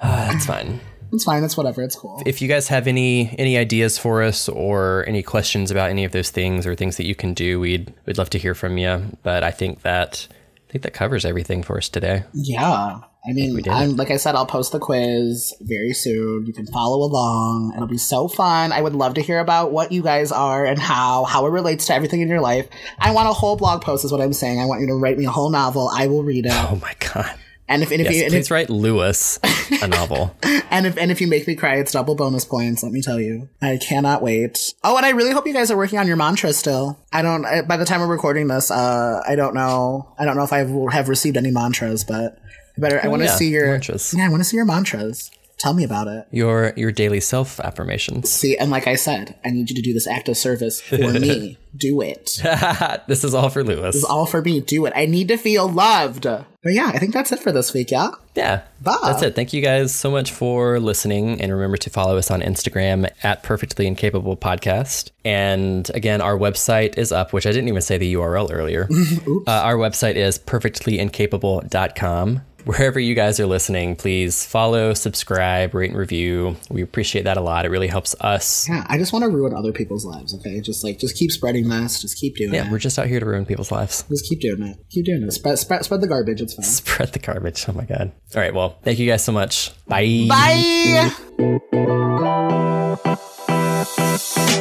Ah, 0.00 0.28
That's 0.32 0.46
fine. 0.46 0.80
It's 1.16 1.24
fine. 1.24 1.42
It's 1.42 1.56
whatever. 1.56 1.82
It's 1.82 1.96
cool. 1.96 2.22
If 2.26 2.42
you 2.42 2.48
guys 2.48 2.68
have 2.68 2.86
any 2.86 3.34
any 3.38 3.56
ideas 3.56 3.98
for 3.98 4.22
us 4.22 4.48
or 4.48 5.04
any 5.08 5.22
questions 5.22 5.70
about 5.70 5.90
any 5.90 6.04
of 6.04 6.12
those 6.12 6.30
things 6.30 6.66
or 6.66 6.74
things 6.74 6.98
that 6.98 7.06
you 7.06 7.14
can 7.14 7.34
do, 7.34 7.58
we'd 7.58 7.92
we'd 8.04 8.18
love 8.18 8.30
to 8.30 8.38
hear 8.38 8.54
from 8.54 8.76
you. 8.76 9.16
But 9.22 9.42
I 9.42 9.50
think 9.50 9.82
that 9.82 10.28
I 10.68 10.72
think 10.72 10.84
that 10.84 10.92
covers 10.92 11.24
everything 11.24 11.62
for 11.62 11.78
us 11.78 11.88
today. 11.88 12.24
Yeah. 12.34 13.00
I 13.28 13.32
mean, 13.32 13.56
did 13.56 13.68
I'm 13.68 13.96
like 13.96 14.10
I 14.10 14.18
said, 14.18 14.34
I'll 14.34 14.46
post 14.46 14.72
the 14.72 14.78
quiz 14.78 15.52
very 15.62 15.94
soon. 15.94 16.46
You 16.46 16.52
can 16.52 16.66
follow 16.66 16.98
along. 16.98 17.72
It'll 17.74 17.88
be 17.88 17.98
so 17.98 18.28
fun. 18.28 18.70
I 18.70 18.80
would 18.82 18.94
love 18.94 19.14
to 19.14 19.22
hear 19.22 19.40
about 19.40 19.72
what 19.72 19.90
you 19.90 20.02
guys 20.02 20.30
are 20.30 20.64
and 20.64 20.78
how 20.78 21.24
how 21.24 21.46
it 21.46 21.50
relates 21.50 21.86
to 21.86 21.94
everything 21.94 22.20
in 22.20 22.28
your 22.28 22.40
life. 22.40 22.68
I 22.98 23.12
want 23.12 23.28
a 23.28 23.32
whole 23.32 23.56
blog 23.56 23.82
post, 23.82 24.04
is 24.04 24.12
what 24.12 24.20
I'm 24.20 24.32
saying. 24.32 24.60
I 24.60 24.66
want 24.66 24.82
you 24.82 24.86
to 24.88 24.94
write 24.94 25.18
me 25.18 25.24
a 25.24 25.30
whole 25.30 25.50
novel. 25.50 25.90
I 25.92 26.06
will 26.06 26.22
read 26.22 26.46
it. 26.46 26.52
Oh 26.52 26.78
my 26.80 26.94
god. 27.00 27.34
And 27.68 27.82
if 27.82 27.90
and 27.90 28.00
if, 28.00 28.06
Yes, 28.06 28.16
you, 28.16 28.22
and, 28.24 28.30
please 28.32 28.46
if 28.46 28.50
write 28.52 28.70
Lewis 28.70 29.40
a 29.82 29.88
novel. 29.88 30.34
and 30.70 30.86
if 30.86 30.96
and 30.96 31.10
if 31.10 31.20
you 31.20 31.26
make 31.26 31.46
me 31.48 31.56
cry, 31.56 31.76
it's 31.76 31.90
double 31.92 32.14
bonus 32.14 32.44
points. 32.44 32.82
Let 32.84 32.92
me 32.92 33.02
tell 33.02 33.20
you, 33.20 33.48
I 33.60 33.76
cannot 33.78 34.22
wait. 34.22 34.72
Oh, 34.84 34.96
and 34.96 35.04
I 35.04 35.10
really 35.10 35.32
hope 35.32 35.46
you 35.48 35.52
guys 35.52 35.70
are 35.72 35.76
working 35.76 35.98
on 35.98 36.06
your 36.06 36.16
mantra 36.16 36.52
still. 36.52 36.98
I 37.12 37.22
don't. 37.22 37.44
I, 37.44 37.62
by 37.62 37.76
the 37.76 37.84
time 37.84 38.00
we're 38.00 38.06
recording 38.06 38.46
this, 38.46 38.70
uh, 38.70 39.20
I 39.26 39.34
don't 39.34 39.54
know. 39.54 40.14
I 40.18 40.24
don't 40.24 40.36
know 40.36 40.44
if 40.44 40.52
I 40.52 40.62
will 40.62 40.90
have 40.90 41.08
received 41.08 41.36
any 41.36 41.50
mantras, 41.50 42.04
but 42.04 42.38
I 42.76 42.80
better. 42.80 43.00
I 43.02 43.08
want 43.08 43.22
to 43.22 43.28
Oh, 43.28 43.30
yeah, 43.32 43.36
see 43.36 43.48
your 43.50 43.66
mantras. 43.72 44.14
Yeah, 44.16 44.26
I 44.26 44.28
want 44.28 44.40
to 44.42 44.48
see 44.48 44.56
your 44.56 44.66
mantras. 44.66 45.30
Tell 45.58 45.72
me 45.72 45.84
about 45.84 46.06
it. 46.06 46.26
Your 46.30 46.74
your 46.76 46.92
daily 46.92 47.20
self 47.20 47.58
affirmations. 47.60 48.30
See, 48.30 48.58
and 48.58 48.70
like 48.70 48.86
I 48.86 48.94
said, 48.94 49.36
I 49.42 49.48
need 49.50 49.70
you 49.70 49.76
to 49.76 49.82
do 49.82 49.94
this 49.94 50.06
act 50.06 50.28
of 50.28 50.36
service 50.36 50.82
for 50.82 50.98
me. 50.98 51.56
Do 51.76 52.00
it. 52.00 52.40
this 53.06 53.22
is 53.22 53.34
all 53.34 53.50
for 53.50 53.62
Lewis. 53.62 53.96
This 53.96 53.96
is 53.96 54.04
all 54.04 54.24
for 54.24 54.40
me. 54.40 54.62
Do 54.62 54.86
it. 54.86 54.94
I 54.96 55.04
need 55.04 55.28
to 55.28 55.36
feel 55.36 55.68
loved. 55.68 56.22
But 56.22 56.46
yeah, 56.64 56.86
I 56.86 56.98
think 56.98 57.12
that's 57.12 57.32
it 57.32 57.38
for 57.38 57.52
this 57.52 57.74
week. 57.74 57.90
Yeah. 57.90 58.12
Yeah. 58.34 58.62
Bye. 58.80 58.96
That's 59.02 59.22
it. 59.22 59.34
Thank 59.34 59.52
you 59.52 59.60
guys 59.60 59.94
so 59.94 60.10
much 60.10 60.32
for 60.32 60.80
listening. 60.80 61.38
And 61.38 61.52
remember 61.52 61.76
to 61.76 61.90
follow 61.90 62.16
us 62.16 62.30
on 62.30 62.40
Instagram 62.40 63.10
at 63.22 63.42
Perfectly 63.42 63.86
Incapable 63.86 64.38
Podcast. 64.38 65.10
And 65.22 65.90
again, 65.94 66.22
our 66.22 66.38
website 66.38 66.96
is 66.96 67.12
up, 67.12 67.34
which 67.34 67.46
I 67.46 67.52
didn't 67.52 67.68
even 67.68 67.82
say 67.82 67.98
the 67.98 68.14
URL 68.14 68.50
earlier. 68.50 68.88
uh, 69.46 69.50
our 69.50 69.76
website 69.76 70.14
is 70.14 70.38
perfectlyincapable.com 70.38 72.40
wherever 72.66 73.00
you 73.00 73.14
guys 73.14 73.40
are 73.40 73.46
listening, 73.46 73.96
please 73.96 74.44
follow, 74.44 74.92
subscribe, 74.92 75.72
rate, 75.72 75.90
and 75.90 75.98
review. 75.98 76.56
We 76.68 76.82
appreciate 76.82 77.22
that 77.22 77.36
a 77.36 77.40
lot. 77.40 77.64
It 77.64 77.70
really 77.70 77.86
helps 77.86 78.14
us. 78.20 78.68
Yeah, 78.68 78.84
I 78.88 78.98
just 78.98 79.12
want 79.12 79.22
to 79.22 79.30
ruin 79.30 79.54
other 79.54 79.72
people's 79.72 80.04
lives. 80.04 80.34
Okay, 80.34 80.60
just 80.60 80.84
like 80.84 80.98
just 80.98 81.16
keep 81.16 81.30
spreading 81.30 81.68
this. 81.68 82.02
Just 82.02 82.18
keep 82.18 82.36
doing. 82.36 82.52
Yeah, 82.52 82.66
it. 82.66 82.72
we're 82.72 82.78
just 82.78 82.98
out 82.98 83.06
here 83.06 83.20
to 83.20 83.26
ruin 83.26 83.46
people's 83.46 83.72
lives. 83.72 84.04
Just 84.08 84.28
keep 84.28 84.40
doing 84.40 84.62
it. 84.62 84.76
Keep 84.90 85.06
doing 85.06 85.22
it. 85.22 85.32
Spread, 85.32 85.58
spread, 85.58 85.84
spread 85.84 86.00
the 86.00 86.08
garbage. 86.08 86.42
It's 86.42 86.54
fine. 86.54 86.64
Spread 86.64 87.12
the 87.12 87.20
garbage. 87.20 87.64
Oh 87.68 87.72
my 87.72 87.84
god. 87.84 88.12
All 88.34 88.42
right. 88.42 88.52
Well, 88.52 88.78
thank 88.82 88.98
you 88.98 89.06
guys 89.08 89.24
so 89.24 89.32
much. 89.32 89.72
Bye. 89.86 90.26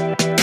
Bye. 0.08 0.35